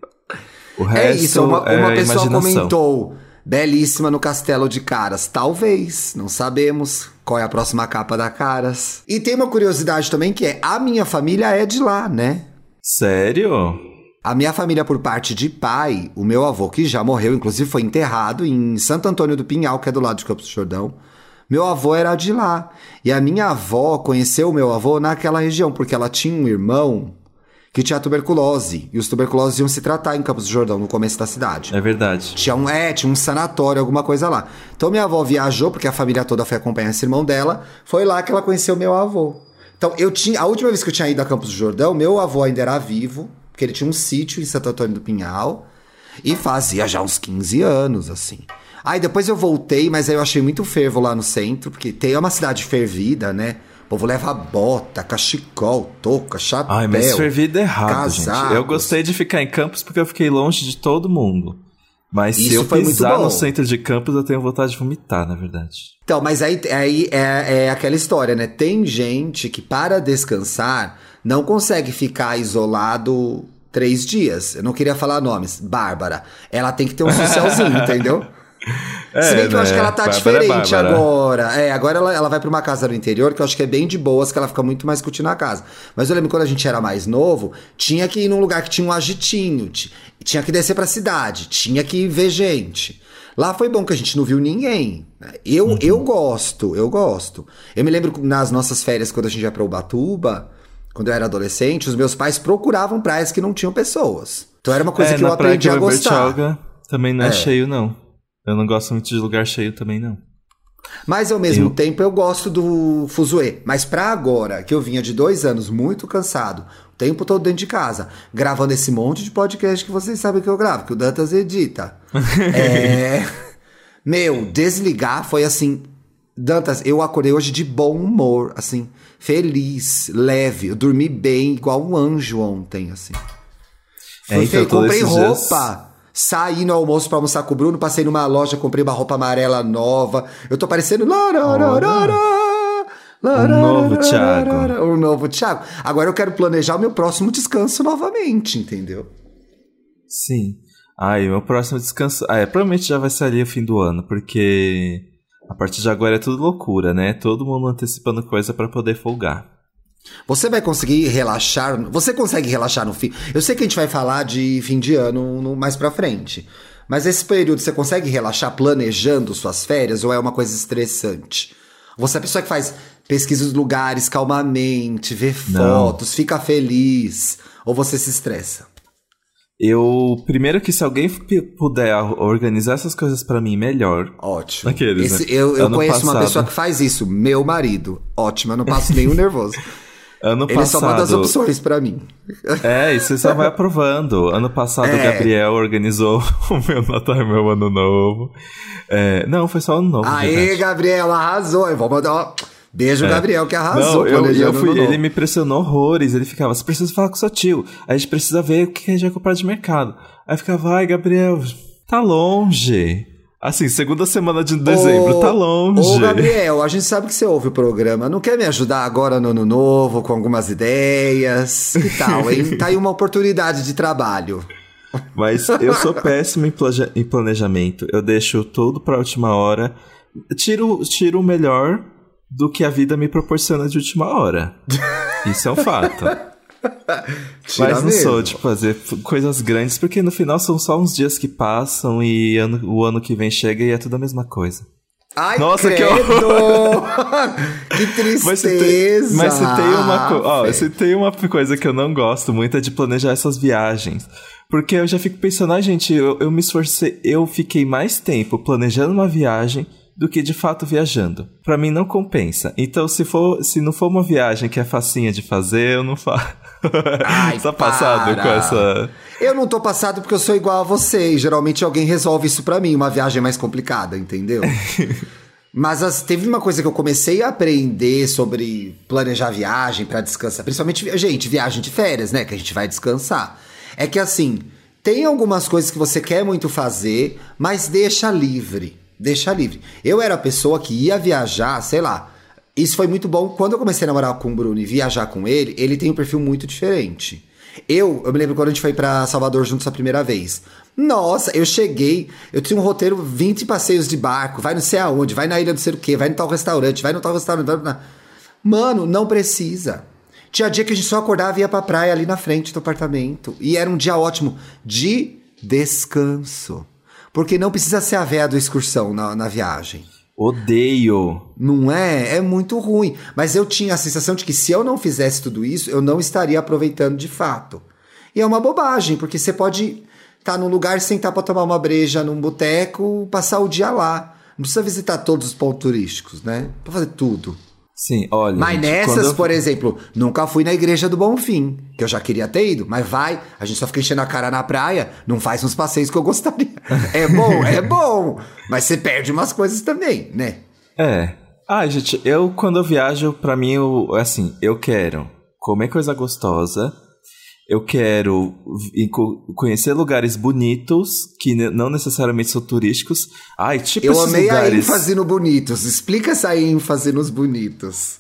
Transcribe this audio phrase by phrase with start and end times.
[0.78, 2.42] O resto É isso, uma, é uma pessoa imaginação.
[2.54, 3.16] comentou.
[3.48, 5.26] Belíssima no castelo de Caras.
[5.26, 9.04] Talvez, não sabemos qual é a próxima capa da Caras.
[9.08, 12.44] E tem uma curiosidade também que é: a minha família é de lá, né?
[12.84, 13.80] Sério?
[14.22, 17.82] A minha família, por parte de pai, o meu avô, que já morreu, inclusive foi
[17.82, 20.96] enterrado em Santo Antônio do Pinhal, que é do lado de Campos do Jordão.
[21.50, 22.70] Meu avô era de lá.
[23.06, 27.14] E a minha avó conheceu o meu avô naquela região, porque ela tinha um irmão
[27.78, 28.90] que tinha tuberculose.
[28.92, 31.76] E os tuberculosos iam se tratar em Campos do Jordão, no começo da cidade.
[31.76, 32.34] É verdade.
[32.34, 34.48] Tinha um, é, tinha um sanatório, alguma coisa lá.
[34.76, 37.68] Então minha avó viajou, porque a família toda foi acompanhar esse irmão dela.
[37.86, 39.36] Foi lá que ela conheceu meu avô.
[39.78, 40.42] Então, eu tinha.
[40.42, 42.80] A última vez que eu tinha ido a Campos do Jordão, meu avô ainda era
[42.80, 45.68] vivo, porque ele tinha um sítio em Santo Antônio do Pinhal.
[46.24, 48.40] E fazia já uns 15 anos, assim.
[48.84, 52.14] Aí depois eu voltei, mas aí eu achei muito fervo lá no centro, porque tem
[52.14, 53.58] é uma cidade fervida, né?
[53.88, 56.76] O povo leva bota, cachecol, touca, chapéu.
[56.76, 58.54] Ai, mas fervido errado, gente.
[58.54, 61.58] Eu gostei de ficar em Campos porque eu fiquei longe de todo mundo.
[62.12, 64.78] Mas se Isso eu foi muito pisar no centro de Campos, eu tenho vontade de
[64.78, 65.96] vomitar, na verdade.
[66.04, 68.46] Então, mas aí, aí é, é aquela história, né?
[68.46, 74.56] Tem gente que para descansar não consegue ficar isolado três dias.
[74.56, 75.62] Eu não queria falar nomes.
[75.62, 76.24] Bárbara.
[76.52, 78.26] Ela tem que ter um socialzinho, entendeu?
[79.22, 79.64] Se bem que eu né?
[79.64, 80.96] acho que ela tá Bárbara é diferente Bárbara.
[80.96, 81.44] agora.
[81.56, 83.66] É, agora ela, ela vai pra uma casa no interior, que eu acho que é
[83.68, 85.64] bem de boas, que ela fica muito mais curtindo a casa.
[85.96, 88.70] Mas eu lembro quando a gente era mais novo, tinha que ir num lugar que
[88.70, 89.92] tinha um agitinho, ti-
[90.24, 93.02] tinha que descer pra cidade, tinha que ver gente.
[93.38, 95.06] Lá foi bom que a gente não viu ninguém.
[95.20, 95.34] né?
[95.46, 95.78] Eu, Uhum.
[95.82, 97.46] eu gosto, eu gosto.
[97.76, 100.50] Eu me lembro nas nossas férias, quando a gente ia pra Ubatuba,
[100.94, 104.48] quando eu era adolescente, os meus pais procuravam praias que não tinham pessoas.
[104.62, 106.58] Então era uma coisa é, que eu aprendi a gostar.
[106.90, 107.32] Também não é, É.
[107.32, 107.96] cheio, não.
[108.48, 110.18] Eu não gosto muito de lugar cheio também, não.
[111.06, 113.58] Mas ao mesmo Eu- tempo eu gosto do fuzuê.
[113.66, 116.62] Mas pra agora, que eu vinha de dois anos muito cansado,
[116.94, 120.48] o tempo todo dentro de casa, gravando esse monte de podcast que vocês sabem que
[120.48, 121.98] eu gravo, que o Dantas edita.
[122.56, 123.28] é...
[124.06, 125.84] Meu, desligar foi assim.
[126.38, 128.88] Dantas, eu acordei hoje de bom humor, assim,
[129.20, 130.68] feliz, leve.
[130.68, 133.14] Eu dormi bem, igual um anjo ontem, assim.
[134.30, 135.87] É, Fui então, fe- todos comprei esses dias- roupa.
[136.20, 139.62] Saí no almoço pra almoçar com o Bruno, passei numa loja, comprei uma roupa amarela
[139.62, 140.26] nova.
[140.50, 141.06] Eu tô parecendo.
[141.06, 142.16] larararara,
[143.48, 144.84] novo Thiago.
[144.84, 145.64] O novo Thiago.
[145.84, 149.06] Agora eu quero planejar o meu próximo descanso novamente, entendeu?
[150.08, 150.56] Sim.
[151.00, 152.26] Ai, meu próximo descanso.
[152.28, 155.04] Ah, é, provavelmente já vai ali o fim do ano, porque
[155.48, 157.14] a partir de agora é tudo loucura, né?
[157.14, 159.57] Todo mundo antecipando coisa pra poder folgar.
[160.28, 161.80] Você vai conseguir relaxar.
[161.92, 163.14] Você consegue relaxar no fim.
[163.34, 166.48] Eu sei que a gente vai falar de fim de ano no- mais pra frente.
[166.88, 171.54] Mas esse período você consegue relaxar planejando suas férias ou é uma coisa estressante?
[171.98, 172.74] Você é a pessoa que faz
[173.08, 175.62] pesquisa dos lugares calmamente, vê Não.
[175.62, 178.68] fotos, fica feliz, ou você se estressa?
[179.60, 184.14] Eu, primeiro que se alguém puder organizar essas coisas pra mim melhor.
[184.20, 184.70] Ótimo.
[184.70, 185.32] Aqueles, Esse- né?
[185.32, 186.26] Eu, eu Ano conheço uma passado.
[186.28, 188.00] pessoa que faz isso, meu marido.
[188.16, 189.56] Ótimo, eu não passo nenhum nervoso.
[190.22, 190.82] Ano Ele passado.
[190.82, 192.00] só manda as opções pra mim.
[192.64, 194.30] É, e você só vai aprovando.
[194.30, 194.96] Ano passado É.
[194.96, 198.32] o Gabriel organizou o meu Natal e meu Ano Novo.
[198.90, 200.08] É, não, foi só Ano Novo.
[200.10, 200.58] Aê, verdade.
[200.60, 201.70] Gabriel, arrasou.
[201.70, 202.14] Eu vou mandar.
[202.14, 202.34] ó,
[202.74, 203.10] Beijo, É.
[203.10, 204.06] Gabriel, que arrasou.
[204.06, 206.14] Não, eu, eu fui, ele me pressionou horrores.
[206.14, 207.66] Ele ficava, você precisa falar com seu tio.
[207.88, 209.96] A gente precisa ver o que a gente vai comprar de mercado.
[210.28, 211.42] Aí ficava, vai, Gabriel,
[211.88, 213.06] tá longe.
[213.48, 215.80] Assim, segunda semana de dezembro, Ô, tá longe.
[215.80, 218.10] Ô, Gabriel, a gente sabe que você ouve o programa.
[218.10, 221.78] Não quer me ajudar agora no ano novo com algumas ideias?
[221.82, 222.44] Que tal, hein?
[222.60, 224.44] tá aí uma oportunidade de trabalho.
[225.16, 226.54] Mas eu sou péssimo em,
[226.94, 227.88] em planejamento.
[227.90, 229.74] Eu deixo tudo pra última hora.
[230.36, 231.82] Tiro, tiro o melhor
[232.30, 234.58] do que a vida me proporciona de última hora.
[235.26, 236.04] Isso é um fato.
[237.60, 238.02] Mas não mesmo.
[238.02, 242.02] sou de fazer f- coisas grandes, porque no final são só uns dias que passam
[242.04, 244.66] e ano- o ano que vem chega e é tudo a mesma coisa.
[245.16, 246.84] Ai, Nossa, que credo!
[247.76, 248.24] que tristeza!
[248.28, 251.92] Mas se tem, mas se tem uma, ó, se tem uma coisa que eu não
[251.94, 254.08] gosto muito é de planejar essas viagens.
[254.50, 258.38] Porque eu já fico pensando, ah, gente, eu, eu me esforcei, eu fiquei mais tempo
[258.40, 259.66] planejando uma viagem
[259.98, 261.28] do que de fato viajando.
[261.44, 262.54] Pra mim não compensa.
[262.56, 265.96] Então, se for, se não for uma viagem que é facinha de fazer, eu não
[265.96, 266.28] faço.
[267.06, 268.24] Ai, tá passado para.
[268.24, 268.90] com essa.
[269.20, 272.44] Eu não tô passado porque eu sou igual a você e geralmente alguém resolve isso
[272.44, 274.42] pra mim, uma viagem mais complicada, entendeu?
[275.54, 280.44] Mas as- teve uma coisa que eu comecei a aprender sobre planejar viagem pra descansar,
[280.44, 283.40] principalmente, gente, viagem de férias, né, que a gente vai descansar.
[283.76, 284.40] É que assim,
[284.84, 289.62] tem algumas coisas que você quer muito fazer, mas deixa livre, deixa livre.
[289.84, 292.12] Eu era a pessoa que ia viajar, sei lá,
[292.58, 293.30] isso foi muito bom.
[293.30, 295.94] Quando eu comecei a namorar com o Bruno e viajar com ele, ele tem um
[295.94, 297.24] perfil muito diferente.
[297.70, 300.42] Eu, eu me lembro quando a gente foi pra Salvador juntos a primeira vez.
[300.76, 305.14] Nossa, eu cheguei, eu tinha um roteiro 20 passeios de barco, vai não sei aonde,
[305.14, 307.48] vai na ilha do sei o quê, vai no tal restaurante, vai no tal restaurante.
[307.64, 307.80] Na...
[308.44, 309.86] Mano, não precisa.
[310.32, 312.60] Tinha dia que a gente só acordava e ia pra praia ali na frente do
[312.60, 313.36] apartamento.
[313.40, 316.66] E era um dia ótimo de descanso.
[317.12, 319.86] Porque não precisa ser a véia do excursão na, na viagem.
[320.18, 321.22] Odeio.
[321.38, 322.16] Não é?
[322.16, 322.98] É muito ruim.
[323.16, 326.00] Mas eu tinha a sensação de que se eu não fizesse tudo isso, eu não
[326.00, 327.62] estaria aproveitando de fato.
[328.16, 329.84] E é uma bobagem, porque você pode
[330.18, 334.16] estar num lugar, sentar para tomar uma breja num boteco, passar o dia lá.
[334.36, 336.50] Não precisa visitar todos os pontos turísticos, né?
[336.64, 337.38] Pra fazer tudo.
[337.80, 338.36] Sim, olha.
[338.36, 342.00] Mas gente, nessas, eu- por exemplo, nunca fui na igreja do Bonfim, que eu já
[342.00, 345.20] queria ter ido, mas vai, a gente só fica enchendo a cara na praia, não
[345.20, 346.48] faz uns passeios que eu gostaria.
[346.92, 350.40] É bom, é bom, mas você perde umas coisas também, né?
[350.78, 351.14] É.
[351.48, 355.08] Ah, gente, eu quando eu viajo, pra mim, eu, assim, eu quero
[355.40, 356.74] comer coisa gostosa,
[357.48, 358.34] eu quero
[359.36, 363.08] conhecer lugares bonitos, que não necessariamente são turísticos.
[363.40, 364.68] Ai, tipo Eu amei a lugares...
[364.68, 365.64] ênfase no bonitos.
[365.64, 368.00] Explica essa ênfase nos bonitos.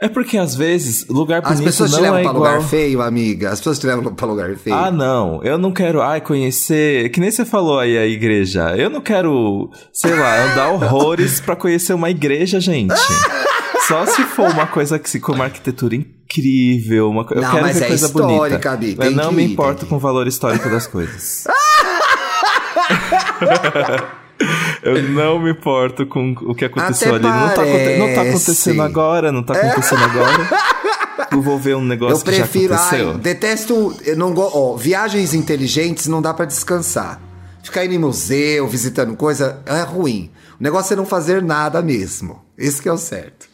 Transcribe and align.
É 0.00 0.08
porque, 0.08 0.38
às 0.38 0.54
vezes, 0.54 1.06
lugar 1.08 1.42
As 1.44 1.54
bonito 1.54 1.64
pessoas 1.64 1.90
te 1.90 1.96
não 1.96 2.02
levam 2.02 2.18
é 2.18 2.22
pra 2.22 2.30
igual... 2.30 2.52
lugar 2.54 2.68
feio, 2.68 3.02
amiga. 3.02 3.50
As 3.50 3.58
pessoas 3.58 3.78
te 3.80 3.86
levam 3.86 4.14
pra 4.14 4.26
lugar 4.26 4.56
feio. 4.56 4.76
Ah, 4.76 4.92
não. 4.92 5.42
Eu 5.42 5.58
não 5.58 5.72
quero, 5.72 6.00
ai, 6.00 6.20
conhecer. 6.20 7.10
Que 7.10 7.20
nem 7.20 7.30
você 7.30 7.44
falou 7.44 7.80
aí 7.80 7.98
a 7.98 8.06
igreja. 8.06 8.76
Eu 8.76 8.88
não 8.88 9.00
quero, 9.00 9.70
sei 9.92 10.14
lá, 10.14 10.52
andar 10.52 10.70
horrores 10.70 11.40
pra 11.40 11.56
conhecer 11.56 11.92
uma 11.92 12.08
igreja, 12.08 12.60
gente. 12.60 12.94
Só 13.88 14.06
se 14.06 14.22
for 14.22 14.48
uma 14.50 14.66
coisa 14.66 14.98
que 14.98 15.10
se 15.10 15.18
com 15.18 15.32
uma 15.32 15.44
arquitetura 15.44 15.96
incrível, 15.96 16.17
uma 17.06 17.24
co- 17.24 17.34
eu 17.34 17.42
Não, 17.42 17.50
quero 17.50 17.62
mas 17.62 17.78
ver 17.78 17.84
é 17.84 17.88
coisa 17.88 18.08
bonita. 18.08 18.76
Bi, 18.76 18.94
Mas 18.98 19.14
não 19.14 19.32
me 19.32 19.42
ir, 19.44 19.52
importo 19.52 19.86
com 19.86 19.96
o 19.96 19.98
valor 19.98 20.26
histórico 20.26 20.68
das 20.68 20.86
coisas. 20.86 21.44
Eu 24.82 25.02
não 25.10 25.40
me 25.40 25.50
importo 25.50 26.06
com 26.06 26.30
o 26.42 26.54
que 26.54 26.64
aconteceu 26.64 27.14
Até 27.16 27.26
ali. 27.26 27.38
Não 27.40 27.54
tá, 27.54 27.64
não 27.98 28.14
tá 28.14 28.22
acontecendo 28.22 28.82
agora, 28.82 29.32
não 29.32 29.42
tá 29.42 29.54
acontecendo 29.54 30.04
agora. 30.04 30.48
Eu 31.32 31.42
vou 31.42 31.58
ver 31.58 31.74
um 31.76 31.84
negócio 31.84 32.16
eu 32.18 32.20
prefiro, 32.20 32.46
que 32.46 32.68
já 32.68 32.76
aconteceu. 32.76 33.10
ai, 33.10 33.18
detesto, 33.18 33.96
eu 34.04 34.16
não 34.16 34.32
go, 34.32 34.48
ó, 34.54 34.76
viagens 34.76 35.34
inteligentes 35.34 36.06
não 36.06 36.22
dá 36.22 36.32
pra 36.32 36.44
descansar. 36.46 37.20
Ficar 37.62 37.84
indo 37.84 37.94
em 37.94 37.98
museu, 37.98 38.66
visitando 38.68 39.14
coisa, 39.16 39.60
é 39.66 39.82
ruim. 39.82 40.30
O 40.58 40.62
negócio 40.62 40.92
é 40.92 40.96
não 40.96 41.04
fazer 41.04 41.42
nada 41.42 41.82
mesmo. 41.82 42.40
Esse 42.56 42.80
que 42.80 42.88
é 42.88 42.92
o 42.92 42.96
certo. 42.96 43.47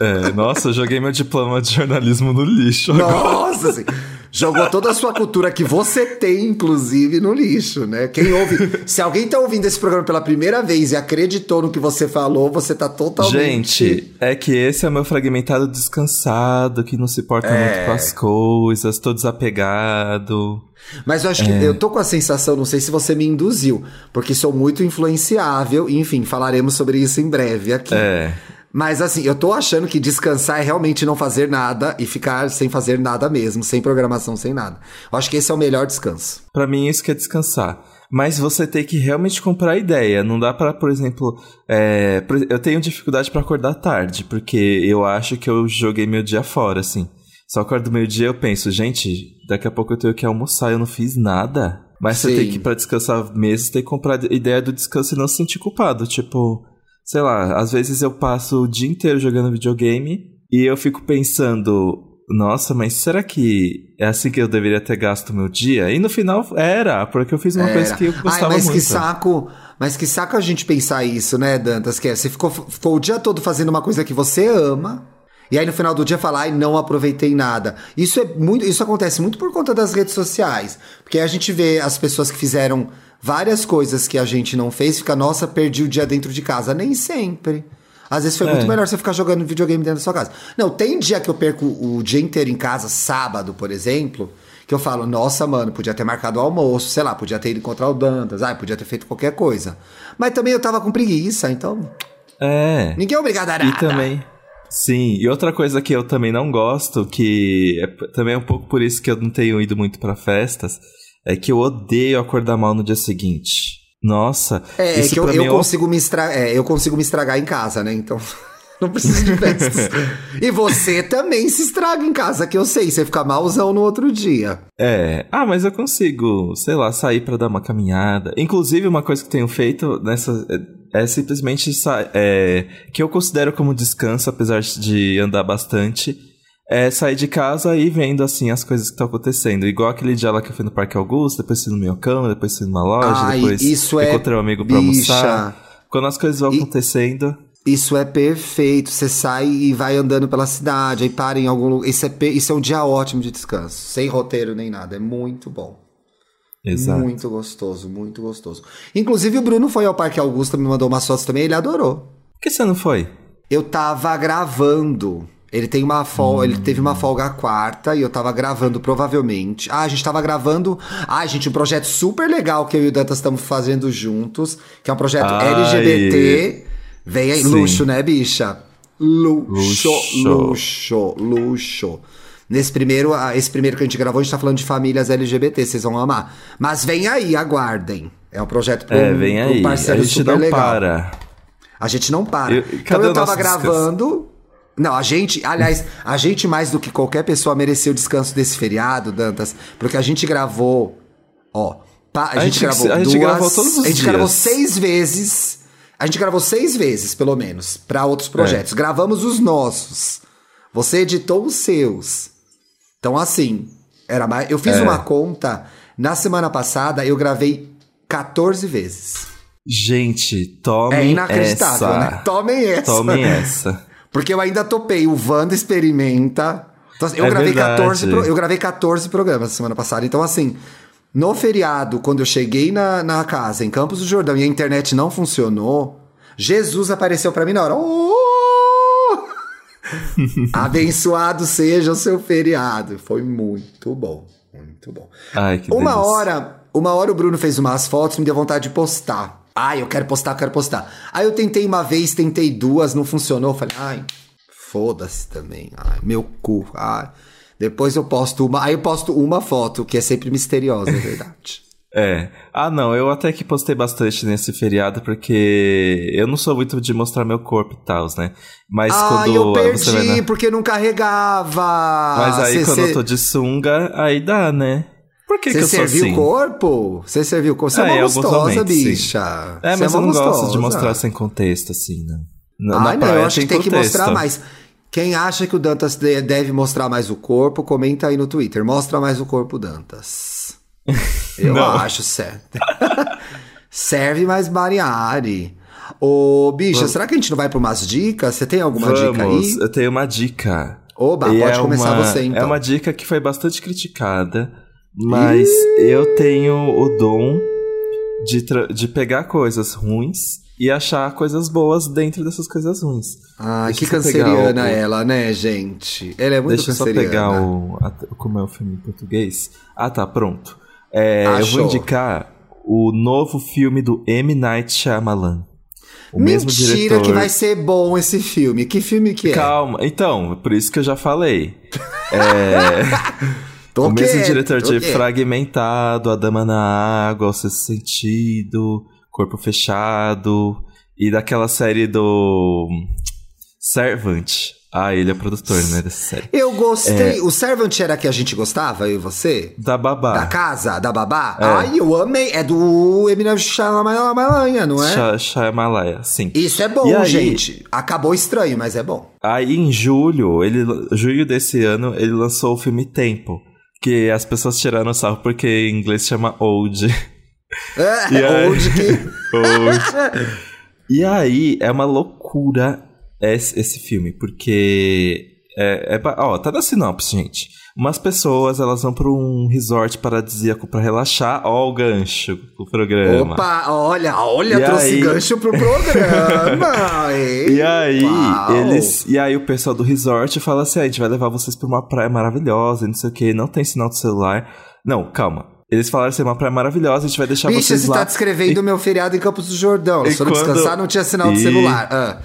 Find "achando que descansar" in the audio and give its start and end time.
29.52-30.60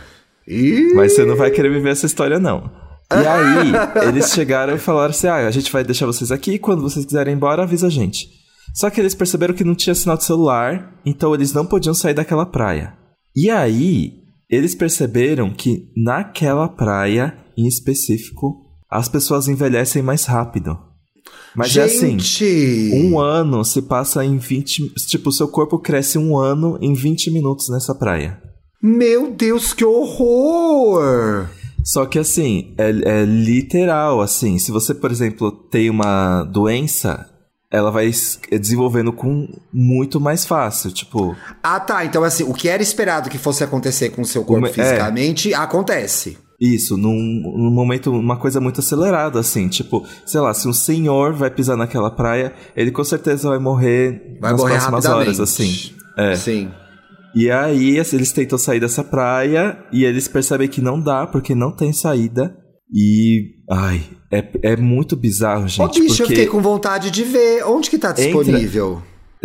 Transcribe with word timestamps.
Ih. 0.47 0.93
Mas 0.93 1.13
você 1.13 1.25
não 1.25 1.35
vai 1.35 1.51
querer 1.51 1.71
viver 1.71 1.89
essa 1.89 2.05
história, 2.05 2.39
não. 2.39 2.71
E 3.11 3.15
aí, 3.27 4.07
eles 4.07 4.31
chegaram 4.31 4.75
e 4.75 4.79
falaram 4.79 5.11
assim: 5.11 5.27
ah, 5.27 5.47
a 5.47 5.51
gente 5.51 5.71
vai 5.71 5.83
deixar 5.83 6.05
vocês 6.05 6.31
aqui, 6.31 6.53
e 6.53 6.59
quando 6.59 6.81
vocês 6.81 7.05
quiserem 7.05 7.33
ir 7.33 7.37
embora, 7.37 7.63
avisa 7.63 7.87
a 7.87 7.89
gente. 7.89 8.29
Só 8.73 8.89
que 8.89 8.99
eles 8.99 9.15
perceberam 9.15 9.53
que 9.53 9.63
não 9.63 9.75
tinha 9.75 9.95
sinal 9.95 10.17
de 10.17 10.25
celular, 10.25 10.99
então 11.05 11.33
eles 11.33 11.53
não 11.53 11.65
podiam 11.65 11.93
sair 11.93 12.13
daquela 12.13 12.45
praia. 12.45 12.93
E 13.35 13.49
aí, 13.49 14.13
eles 14.49 14.75
perceberam 14.75 15.49
que 15.53 15.91
naquela 15.95 16.67
praia, 16.67 17.37
em 17.57 17.67
específico, 17.67 18.65
as 18.89 19.07
pessoas 19.07 19.47
envelhecem 19.47 20.01
mais 20.01 20.25
rápido. 20.25 20.77
Mas 21.55 21.75
é 21.77 21.83
assim, 21.83 22.19
Gente. 22.19 22.91
um 22.93 23.19
ano 23.19 23.63
se 23.63 23.81
passa 23.81 24.25
em 24.25 24.37
20. 24.37 24.93
Tipo, 25.07 25.29
o 25.29 25.31
seu 25.31 25.47
corpo 25.47 25.79
cresce 25.79 26.17
um 26.17 26.37
ano 26.37 26.77
em 26.81 26.93
20 26.93 27.31
minutos 27.31 27.69
nessa 27.69 27.95
praia. 27.95 28.41
Meu 28.87 29.31
Deus, 29.31 29.73
que 29.73 29.83
horror! 29.83 31.47
Só 31.83 32.05
que 32.05 32.19
assim, 32.19 32.73
é, 32.77 32.89
é 33.21 33.25
literal, 33.25 34.21
assim. 34.21 34.59
Se 34.59 34.71
você, 34.71 34.93
por 34.93 35.11
exemplo, 35.11 35.51
tem 35.51 35.89
uma 35.89 36.43
doença, 36.43 37.27
ela 37.71 37.89
vai 37.89 38.05
es- 38.05 38.39
desenvolvendo 38.51 39.11
com 39.11 39.47
muito 39.73 40.19
mais 40.19 40.45
fácil. 40.45 40.91
Tipo, 40.91 41.35
Ah, 41.63 41.79
tá. 41.79 42.05
Então, 42.05 42.23
assim, 42.23 42.43
o 42.43 42.53
que 42.53 42.69
era 42.69 42.81
esperado 42.83 43.29
que 43.29 43.37
fosse 43.39 43.63
acontecer 43.63 44.09
com 44.09 44.21
o 44.21 44.25
seu 44.25 44.43
corpo 44.43 44.59
Uma- 44.67 44.69
é. 44.69 44.73
fisicamente, 44.73 45.51
acontece. 45.53 46.37
isso, 46.61 46.95
num, 46.95 47.11
num 47.57 47.69
momento, 47.71 48.11
uma 48.11 48.37
coisa 48.37 48.61
muito 48.61 48.79
acelerada, 48.81 49.39
assim. 49.39 49.67
Tipo, 49.67 50.05
sei 50.25 50.39
lá, 50.41 50.53
se 50.53 50.67
um 50.67 50.73
senhor 50.73 51.33
vai 51.33 51.49
pisar 51.49 51.75
naquela 51.75 52.09
praia, 52.11 52.53
ele 52.75 52.91
com 52.91 53.03
certeza 53.03 53.49
vai 53.49 53.59
morrer 53.59 54.37
Vai 54.39 54.51
nas 54.51 54.61
morrer 54.61 54.73
próximas 54.75 55.05
horas, 55.05 55.39
assim. 55.39 55.91
É. 56.17 56.35
Sim. 56.35 56.71
E 57.35 57.51
aí, 57.51 57.99
assim, 57.99 58.15
eles 58.15 58.31
tentam 58.31 58.57
sair 58.57 58.79
dessa 58.79 59.03
praia 59.03 59.77
e 59.91 60.05
eles 60.05 60.27
percebem 60.27 60.69
que 60.69 60.81
não 60.81 61.01
dá, 61.01 61.27
porque 61.27 61.53
não 61.53 61.71
tem 61.71 61.91
saída. 61.91 62.55
E. 62.93 63.55
Ai, 63.69 64.01
é, 64.31 64.71
é 64.71 64.77
muito 64.77 65.15
bizarro, 65.15 65.65
Ô, 65.65 65.67
gente. 65.67 65.99
bicho, 65.99 66.23
eu 66.23 66.27
fiquei 66.27 66.45
com 66.45 66.61
vontade 66.61 67.11
de 67.11 67.23
ver. 67.23 67.63
Onde 67.65 67.89
que 67.89 67.97
tá 67.97 68.11
disponível? 68.11 69.01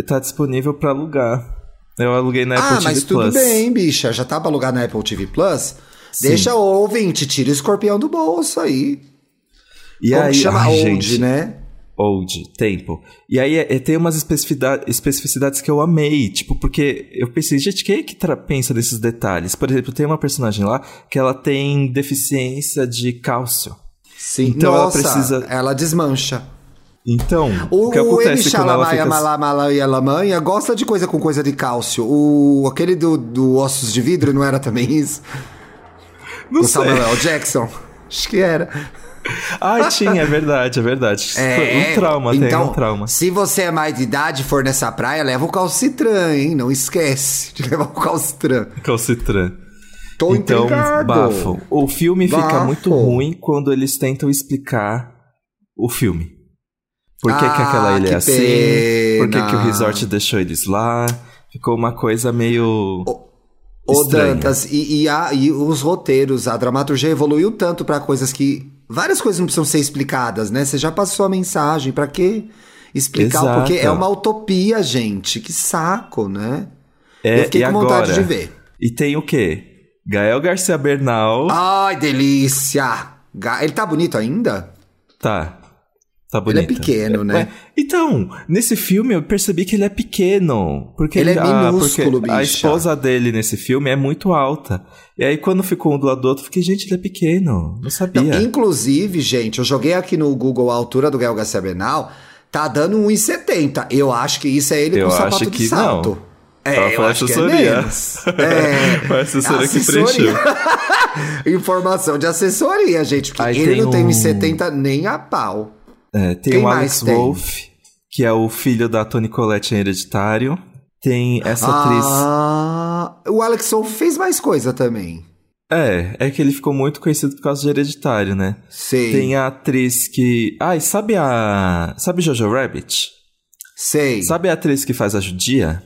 tá 0.07 0.19
disponível 0.19 0.73
pra 0.73 0.89
alugar. 0.91 1.61
Eu 1.99 2.13
aluguei 2.13 2.45
na 2.45 2.55
Apple 2.55 2.67
ah, 2.67 2.77
TV 2.77 2.83
mas 2.83 3.03
tudo 3.03 3.21
Plus. 3.21 3.33
bem, 3.33 3.71
bicha. 3.71 4.11
Já 4.11 4.25
tá 4.25 4.39
pra 4.39 4.49
alugar 4.49 4.73
na 4.73 4.83
Apple 4.83 5.03
TV 5.03 5.27
Plus? 5.27 5.75
Sim. 6.11 6.29
Deixa 6.29 6.55
o 6.55 6.59
ouvinte, 6.59 7.27
tira 7.27 7.49
o 7.49 7.53
escorpião 7.53 7.99
do 7.99 8.09
bolso 8.09 8.59
aí. 8.59 8.99
E 10.01 10.11
Como 10.11 10.23
aí, 10.23 10.33
chama? 10.33 10.59
ai, 10.61 10.69
Old, 10.69 10.81
gente, 10.81 11.19
né? 11.19 11.60
Old, 12.01 12.51
tempo. 12.57 13.01
E 13.29 13.39
aí 13.39 13.57
é- 13.57 13.75
é- 13.75 13.79
tem 13.79 13.95
umas 13.95 14.15
especificidade- 14.15 14.83
especificidades 14.87 15.61
que 15.61 15.69
eu 15.69 15.79
amei, 15.81 16.29
tipo, 16.29 16.55
porque 16.55 17.09
eu 17.13 17.31
pensei, 17.31 17.59
gente, 17.59 17.83
quem 17.83 17.99
é 17.99 18.03
que 18.03 18.15
pensa 18.47 18.73
nesses 18.73 18.97
detalhes? 18.99 19.53
Por 19.55 19.69
exemplo, 19.69 19.93
tem 19.93 20.05
uma 20.05 20.17
personagem 20.17 20.65
lá 20.65 20.81
que 21.09 21.19
ela 21.19 21.33
tem 21.33 21.91
deficiência 21.91 22.87
de 22.87 23.13
cálcio. 23.13 23.75
Sim. 24.17 24.47
Então 24.55 24.73
ela 24.73 24.85
Nossa, 24.85 24.99
precisa- 25.01 25.45
ela 25.49 25.73
desmancha. 25.73 26.43
Então, 27.05 27.49
O, 27.71 27.87
o 27.87 27.91
que 27.91 27.99
o 27.99 28.11
acontece 28.13 28.51
quando 28.51 28.69
ela 28.69 28.85
fica... 28.87 29.05
Malamalaya 29.05 29.87
Lamanha 29.87 30.39
gosta 30.39 30.75
de 30.75 30.85
coisa 30.85 31.07
com 31.07 31.19
coisa 31.19 31.41
de 31.41 31.51
cálcio. 31.51 32.05
O, 32.07 32.67
aquele 32.67 32.95
do, 32.95 33.17
do 33.17 33.55
Ossos 33.57 33.91
de 33.91 33.99
Vidro 34.01 34.31
não 34.31 34.43
era 34.43 34.59
também 34.59 34.91
isso? 34.91 35.21
Não 36.51 36.61
o 36.61 36.63
sei. 36.63 36.73
Samuel. 36.85 37.15
Jackson? 37.17 37.67
Acho 38.07 38.29
que 38.29 38.37
era. 38.37 38.69
Ah, 39.59 39.87
tinha, 39.89 40.21
é 40.21 40.25
verdade, 40.25 40.79
é 40.79 40.81
verdade. 40.81 41.33
um 41.37 41.95
trauma, 41.95 42.31
tem 42.31 42.43
então, 42.45 42.65
um 42.69 42.73
trauma. 42.73 43.07
Se 43.07 43.29
você 43.29 43.63
é 43.63 43.71
mais 43.71 43.93
de 43.95 44.03
idade 44.03 44.41
e 44.41 44.45
for 44.45 44.63
nessa 44.63 44.91
praia, 44.91 45.23
leva 45.23 45.45
o 45.45 45.51
calcitran, 45.51 46.33
hein? 46.35 46.55
Não 46.55 46.71
esquece 46.71 47.53
de 47.53 47.69
levar 47.69 47.83
o 47.85 47.87
calcitran. 47.89 48.65
Calcitran. 48.83 49.51
Tô 50.17 50.35
então, 50.35 50.65
intrigado. 50.65 51.07
bafo. 51.07 51.59
O 51.69 51.87
filme 51.87 52.27
fica 52.27 52.41
Bafo. 52.41 52.65
muito 52.65 52.89
ruim 52.91 53.33
quando 53.39 53.71
eles 53.73 53.97
tentam 53.97 54.29
explicar 54.29 55.11
o 55.77 55.89
filme. 55.89 56.31
Por 57.21 57.31
que, 57.33 57.39
que 57.39 57.45
Ah, 57.45 57.67
aquela 57.69 57.97
ilha 57.97 58.07
que 58.07 58.13
é 58.13 58.17
assim? 58.17 59.17
Por 59.19 59.29
que, 59.29 59.41
que 59.47 59.55
o 59.55 59.59
resort 59.63 60.05
deixou 60.07 60.39
eles 60.39 60.65
lá? 60.65 61.05
Ficou 61.51 61.75
uma 61.75 61.91
coisa 61.93 62.31
meio. 62.31 63.03
Ô, 63.87 64.01
estranha. 64.03 64.33
Dantas, 64.35 64.65
e, 64.71 65.01
e, 65.03 65.09
a- 65.09 65.33
e 65.33 65.51
os 65.51 65.81
roteiros, 65.81 66.47
a 66.47 66.55
dramaturgia 66.57 67.09
evoluiu 67.09 67.51
tanto 67.51 67.83
pra 67.85 67.99
coisas 67.99 68.31
que. 68.33 68.71
Várias 68.93 69.21
coisas 69.21 69.39
não 69.39 69.45
precisam 69.45 69.63
ser 69.65 69.79
explicadas, 69.79 70.51
né? 70.51 70.65
Você 70.65 70.77
já 70.77 70.91
passou 70.91 71.25
a 71.25 71.29
mensagem, 71.29 71.93
pra 71.93 72.07
que 72.07 72.49
explicar? 72.93 73.39
Exato. 73.43 73.59
Porque 73.61 73.79
é 73.79 73.89
uma 73.89 74.07
utopia, 74.09 74.83
gente. 74.83 75.39
Que 75.39 75.53
saco, 75.53 76.27
né? 76.27 76.67
É, 77.23 77.39
Eu 77.39 77.43
fiquei 77.45 77.63
e 77.63 77.65
com 77.65 77.71
vontade 77.71 78.11
agora? 78.11 78.13
de 78.13 78.23
ver. 78.23 78.53
E 78.79 78.89
tem 78.89 79.15
o 79.15 79.21
quê? 79.21 79.67
Gael 80.05 80.41
Garcia 80.41 80.77
Bernal. 80.77 81.47
Ai, 81.51 81.95
delícia! 81.95 83.07
Ele 83.61 83.71
tá 83.71 83.85
bonito 83.85 84.17
ainda? 84.17 84.73
Tá. 85.19 85.57
Tá 86.31 86.37
Ele 86.37 86.45
bonito. 86.45 86.71
é 86.71 86.75
pequeno, 86.75 87.23
né? 87.25 87.41
É, 87.41 87.81
Então, 87.81 88.29
nesse 88.47 88.77
filme 88.77 89.13
eu 89.13 89.21
percebi 89.21 89.65
que 89.65 89.75
ele 89.75 89.83
é 89.83 89.89
pequeno. 89.89 90.93
Porque 90.95 91.19
Ele 91.19 91.31
é 91.31 91.37
ah, 91.37 91.69
minúsculo, 91.71 92.19
porque 92.19 92.31
A 92.31 92.37
bicha. 92.37 92.53
esposa 92.53 92.95
dele 92.95 93.33
nesse 93.33 93.57
filme 93.57 93.89
é 93.89 93.97
muito 93.97 94.31
alta. 94.31 94.81
E 95.17 95.25
aí, 95.25 95.35
quando 95.37 95.61
ficou 95.61 95.93
um 95.93 95.99
do 95.99 96.07
lado 96.07 96.21
do 96.21 96.27
outro, 96.29 96.45
fiquei, 96.45 96.63
gente, 96.63 96.85
ele 96.85 96.95
é 96.95 96.97
pequeno. 96.97 97.77
Não 97.83 97.89
sabia. 97.89 98.21
Não, 98.21 98.41
inclusive, 98.41 99.19
gente, 99.19 99.59
eu 99.59 99.65
joguei 99.65 99.93
aqui 99.93 100.15
no 100.15 100.33
Google 100.33 100.71
a 100.71 100.73
altura 100.75 101.11
do 101.11 101.17
Gael 101.17 101.35
Garcia 101.35 101.59
Bernal, 101.61 102.09
tá 102.49 102.67
dando 102.69 102.97
1,70. 102.97 103.87
Eu 103.91 104.09
acho 104.11 104.39
que 104.39 104.47
isso 104.47 104.73
é 104.73 104.81
ele 104.81 105.01
Eu 105.01 105.07
com 105.09 105.11
sapato 105.11 105.35
acho 105.35 105.45
de 105.45 105.51
que 105.51 105.67
salto. 105.67 106.09
não. 106.11 106.31
É, 106.63 106.75
Ela 106.75 106.89
eu 106.91 106.95
foi 106.95 107.05
é 107.05 107.09
assessoria. 107.09 107.71
menos. 107.75 108.17
É, 108.37 109.07
Foi 109.07 109.17
a 109.17 109.21
assessoria 109.21 109.67
que 109.67 109.79
preencheu. 109.85 110.33
Informação 111.45 112.17
de 112.17 112.25
assessoria, 112.25 113.03
gente, 113.03 113.31
porque 113.33 113.41
Aí 113.41 113.59
ele 113.59 113.81
não 113.81 113.89
tem 113.89 114.05
um- 114.05 114.09
1,70 114.09 114.69
nem 114.71 115.07
a 115.07 115.17
pau. 115.19 115.75
É, 116.13 116.35
tem 116.35 116.53
Quem 116.53 116.63
o 116.63 116.67
Alex? 116.67 117.01
Wolff, 117.03 117.69
que 118.09 118.23
é 118.23 118.31
o 118.31 118.49
filho 118.49 118.89
da 118.89 119.05
Toni 119.05 119.29
Collette 119.29 119.73
em 119.73 119.79
Hereditário. 119.79 120.57
Tem 121.01 121.41
essa 121.43 121.67
atriz. 121.67 122.05
Ah, 122.05 123.15
o 123.27 123.41
Alex 123.41 123.71
Wolff 123.71 123.91
fez 123.93 124.17
mais 124.17 124.39
coisa 124.39 124.71
também. 124.73 125.25
É, 125.71 126.15
é 126.19 126.29
que 126.29 126.41
ele 126.41 126.51
ficou 126.51 126.73
muito 126.73 126.99
conhecido 126.99 127.33
por 127.35 127.41
causa 127.41 127.61
de 127.61 127.69
Hereditário, 127.69 128.35
né? 128.35 128.57
Sei, 128.69 129.11
Tem 129.11 129.35
a 129.35 129.47
atriz 129.47 130.07
que. 130.07 130.57
Ai, 130.59 130.79
sabe 130.81 131.15
a. 131.15 131.95
Sabe 131.97 132.21
Jojo 132.21 132.51
Rabbit? 132.51 133.09
sei. 133.77 134.21
Sabe 134.21 134.47
a 134.49 134.53
atriz 134.53 134.85
que 134.85 134.93
faz 134.93 135.15
a 135.15 135.19
judia? 135.19 135.81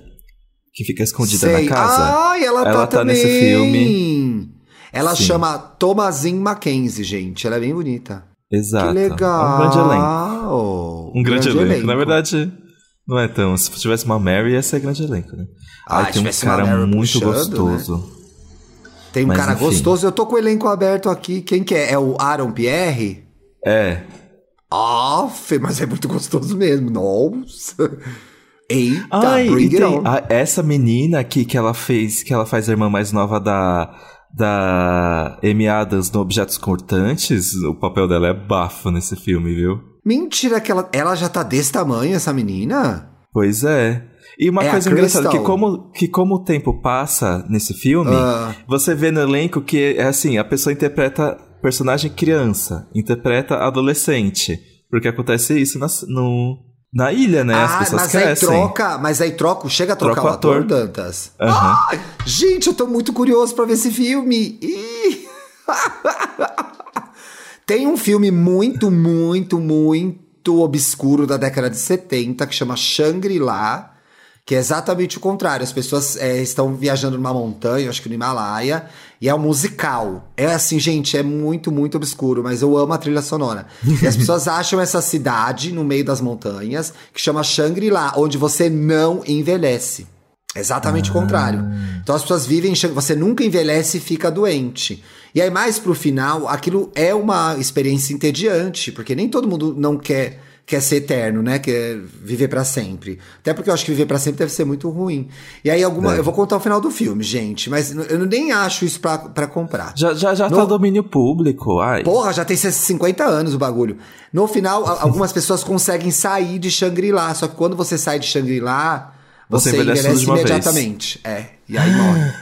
Que 0.73 0.83
fica 0.83 1.03
escondida 1.03 1.47
sei. 1.47 1.63
na 1.63 1.69
casa? 1.73 2.29
Ai, 2.29 2.43
ela, 2.43 2.61
Ela 2.61 2.73
tá, 2.73 2.87
tá 2.87 3.03
nesse 3.05 3.21
também. 3.21 3.39
filme. 3.39 4.49
Ela 4.91 5.15
Sim. 5.15 5.23
chama 5.23 5.57
Thomasin 5.57 6.35
Mackenzie, 6.39 7.03
gente. 7.05 7.47
Ela 7.47 7.55
é 7.55 7.59
bem 7.61 7.73
bonita. 7.73 8.25
Exato. 8.51 8.87
Que 8.87 8.93
legal. 8.93 9.55
É 9.55 9.59
um 9.59 9.59
grande 9.63 9.79
elenco. 9.79 11.11
Um 11.19 11.23
grande, 11.23 11.49
elenco. 11.49 11.87
Na 11.87 11.95
verdade, 11.95 12.53
não 13.07 13.17
é 13.19 13.27
tão. 13.27 13.55
Se 13.57 13.71
tivesse 13.71 14.05
uma 14.05 14.19
Mary, 14.19 14.51
ia 14.53 14.61
ser 14.61 14.79
grande 14.79 15.03
elenco, 15.03 15.35
né? 15.35 15.45
Ah, 15.87 16.05
Aí 16.05 16.13
tem 16.13 16.21
um 16.21 16.31
cara 16.41 16.85
muito 16.85 17.19
puxando, 17.19 17.57
gostoso. 17.57 18.11
Tem 19.11 19.23
um 19.23 19.27
Mas, 19.29 19.37
cara 19.37 19.53
enfim. 19.53 19.65
gostoso. 19.65 20.05
Eu 20.07 20.11
tô 20.11 20.25
com 20.25 20.35
o 20.35 20.37
elenco 20.37 20.67
aberto 20.67 21.09
aqui. 21.09 21.41
Quem 21.41 21.63
que 21.63 21.73
é? 21.73 21.93
É 21.93 21.99
o 21.99 22.15
Aaron 22.19 22.51
Pierre? 22.51 23.23
É. 23.65 24.01
Aff, 24.71 25.57
mas 25.59 25.79
é 25.79 25.85
muito 25.85 26.07
gostoso 26.07 26.55
mesmo. 26.57 26.89
Nossa. 26.89 27.97
Eita, 28.69 29.05
Ai, 29.11 29.47
e 29.47 29.69
tem 29.69 30.01
a- 30.03 30.23
essa 30.27 30.63
menina 30.63 31.19
aqui 31.19 31.45
que 31.45 31.55
ela 31.55 31.73
fez, 31.73 32.23
que 32.23 32.33
ela 32.33 32.45
faz 32.47 32.67
a 32.67 32.71
irmã 32.71 32.89
mais 32.89 33.11
nova 33.11 33.39
da 33.39 33.95
da 34.35 35.39
Amy 35.43 35.67
Adams 35.67 36.11
no 36.11 36.19
Objetos 36.19 36.57
Cortantes, 36.57 37.53
o 37.63 37.73
papel 37.75 38.07
dela 38.07 38.27
é 38.27 38.33
bafo 38.33 38.91
nesse 38.91 39.15
filme, 39.15 39.53
viu? 39.55 39.79
Mentira 40.03 40.59
que 40.59 40.71
ela, 40.71 40.87
ela 40.91 41.15
já 41.15 41.29
tá 41.29 41.41
desse 41.41 41.71
tamanho, 41.71 42.15
essa 42.15 42.33
menina? 42.33 43.09
Pois 43.31 43.63
é. 43.63 44.05
E 44.37 44.49
uma 44.49 44.63
É 44.63 44.69
coisa 44.71 44.91
engraçada, 44.91 45.29
que 45.29 45.39
como, 45.39 45.89
que 45.91 46.07
como 46.07 46.35
o 46.35 46.43
tempo 46.43 46.81
passa 46.81 47.45
nesse 47.49 47.73
filme, 47.73 48.11
Ah. 48.13 48.53
você 48.67 48.93
vê 48.93 49.09
no 49.09 49.21
elenco 49.21 49.61
que 49.61 49.95
é 49.97 50.03
assim, 50.03 50.37
a 50.37 50.43
pessoa 50.43 50.73
interpreta 50.73 51.37
personagem 51.61 52.11
criança, 52.11 52.87
interpreta 52.93 53.55
adolescente. 53.55 54.59
Porque 54.89 55.07
acontece 55.07 55.59
isso 55.59 55.79
na, 55.79 55.87
no, 56.07 56.59
na 56.95 57.11
ilha, 57.11 57.43
né? 57.43 57.53
As 57.53 57.71
ah, 57.73 57.77
pessoas 57.79 58.01
mas 58.03 58.15
aí 58.15 58.23
crescem. 58.23 58.47
troca, 58.47 58.97
mas 58.97 59.19
aí 59.19 59.31
troca, 59.31 59.67
chega 59.67 59.91
a 59.91 59.95
trocar 59.97 60.21
Troca 60.21 60.29
o 60.29 60.33
ator, 60.33 60.63
ator. 60.63 60.67
Dantas. 60.67 61.31
Aham. 61.37 61.77
Ai, 61.89 61.99
gente, 62.25 62.67
eu 62.67 62.73
tô 62.73 62.87
muito 62.87 63.11
curioso 63.11 63.53
pra 63.53 63.65
ver 63.65 63.73
esse 63.73 63.91
filme. 63.91 64.57
Ih. 64.61 65.27
Tem 67.67 67.85
um 67.85 67.97
filme 67.97 68.31
muito, 68.31 68.89
muito, 68.89 69.59
muito 69.59 70.61
obscuro 70.61 71.27
da 71.27 71.35
década 71.35 71.69
de 71.69 71.77
70 71.77 72.47
que 72.47 72.55
chama 72.55 72.77
Shangri-La, 72.77 73.94
que 74.45 74.53
é 74.53 74.59
exatamente 74.59 75.17
o 75.17 75.19
contrário. 75.19 75.63
As 75.63 75.73
pessoas 75.73 76.17
é, 76.17 76.39
estão 76.39 76.75
viajando 76.75 77.17
numa 77.17 77.33
montanha, 77.33 77.89
acho 77.89 78.01
que 78.01 78.07
no 78.07 78.13
Himalaia, 78.13 78.85
e 79.19 79.27
é 79.27 79.33
um 79.33 79.39
musical. 79.39 80.31
É 80.37 80.45
assim, 80.45 80.79
gente, 80.79 81.17
é 81.17 81.23
muito, 81.23 81.71
muito 81.71 81.97
obscuro, 81.97 82.43
mas 82.43 82.61
eu 82.61 82.77
amo 82.77 82.93
a 82.93 82.97
trilha 82.97 83.23
sonora. 83.23 83.65
e 84.01 84.05
as 84.05 84.15
pessoas 84.15 84.47
acham 84.47 84.79
essa 84.79 85.01
cidade 85.01 85.71
no 85.71 85.83
meio 85.83 86.05
das 86.05 86.21
montanhas, 86.21 86.93
que 87.11 87.19
chama 87.19 87.43
Shangri-La, 87.43 88.13
onde 88.15 88.37
você 88.37 88.69
não 88.69 89.23
envelhece. 89.25 90.05
Exatamente 90.55 91.09
ah. 91.09 91.11
o 91.11 91.13
contrário. 91.13 91.65
Então 92.03 92.15
as 92.15 92.21
pessoas 92.21 92.45
vivem, 92.45 92.73
você 92.93 93.15
nunca 93.15 93.43
envelhece 93.43 93.97
e 93.97 93.99
fica 93.99 94.29
doente. 94.29 95.03
E 95.33 95.41
aí, 95.41 95.49
mais 95.49 95.79
pro 95.79 95.95
final, 95.95 96.47
aquilo 96.47 96.91
é 96.93 97.13
uma 97.13 97.57
experiência 97.57 98.13
entediante, 98.13 98.91
porque 98.91 99.15
nem 99.15 99.27
todo 99.27 99.49
mundo 99.49 99.75
não 99.75 99.97
quer 99.97 100.44
quer 100.65 100.81
ser 100.81 100.97
eterno, 100.97 101.43
né? 101.43 101.59
Quer 101.59 101.97
viver 102.21 102.47
para 102.47 102.63
sempre. 102.63 103.19
Até 103.39 103.53
porque 103.53 103.69
eu 103.69 103.73
acho 103.73 103.85
que 103.85 103.91
viver 103.91 104.05
para 104.05 104.17
sempre 104.17 104.39
deve 104.39 104.51
ser 104.51 104.65
muito 104.65 104.89
ruim. 104.89 105.27
E 105.63 105.69
aí, 105.69 105.83
alguma. 105.83 106.15
É. 106.15 106.19
Eu 106.19 106.23
vou 106.23 106.33
contar 106.33 106.57
o 106.57 106.59
final 106.59 106.81
do 106.81 106.89
filme, 106.89 107.23
gente, 107.23 107.69
mas 107.69 107.91
eu 107.91 108.25
nem 108.25 108.51
acho 108.51 108.85
isso 108.85 108.99
para 108.99 109.47
comprar. 109.47 109.93
Já, 109.95 110.13
já, 110.13 110.33
já 110.33 110.49
no... 110.49 110.57
tá 110.57 110.65
domínio 110.65 111.03
público. 111.03 111.79
Ai. 111.79 112.03
Porra, 112.03 112.33
já 112.33 112.43
tem 112.43 112.57
50 112.57 113.23
anos 113.23 113.53
o 113.53 113.57
bagulho. 113.57 113.97
No 114.33 114.47
final, 114.47 114.85
algumas 114.99 115.31
pessoas 115.31 115.63
conseguem 115.63 116.11
sair 116.11 116.57
de 116.57 116.71
Shangri-La. 116.71 117.33
Só 117.35 117.47
que 117.47 117.55
quando 117.55 117.75
você 117.75 117.97
sai 117.97 118.19
de 118.19 118.25
Shangri-La, 118.25 119.13
você, 119.49 119.69
você 119.69 119.75
envelhece, 119.75 120.07
envelhece 120.07 120.25
imediatamente. 120.25 121.21
Vez. 121.23 121.37
É. 121.37 121.49
E 121.69 121.77
aí 121.77 121.91
morre. 121.91 122.33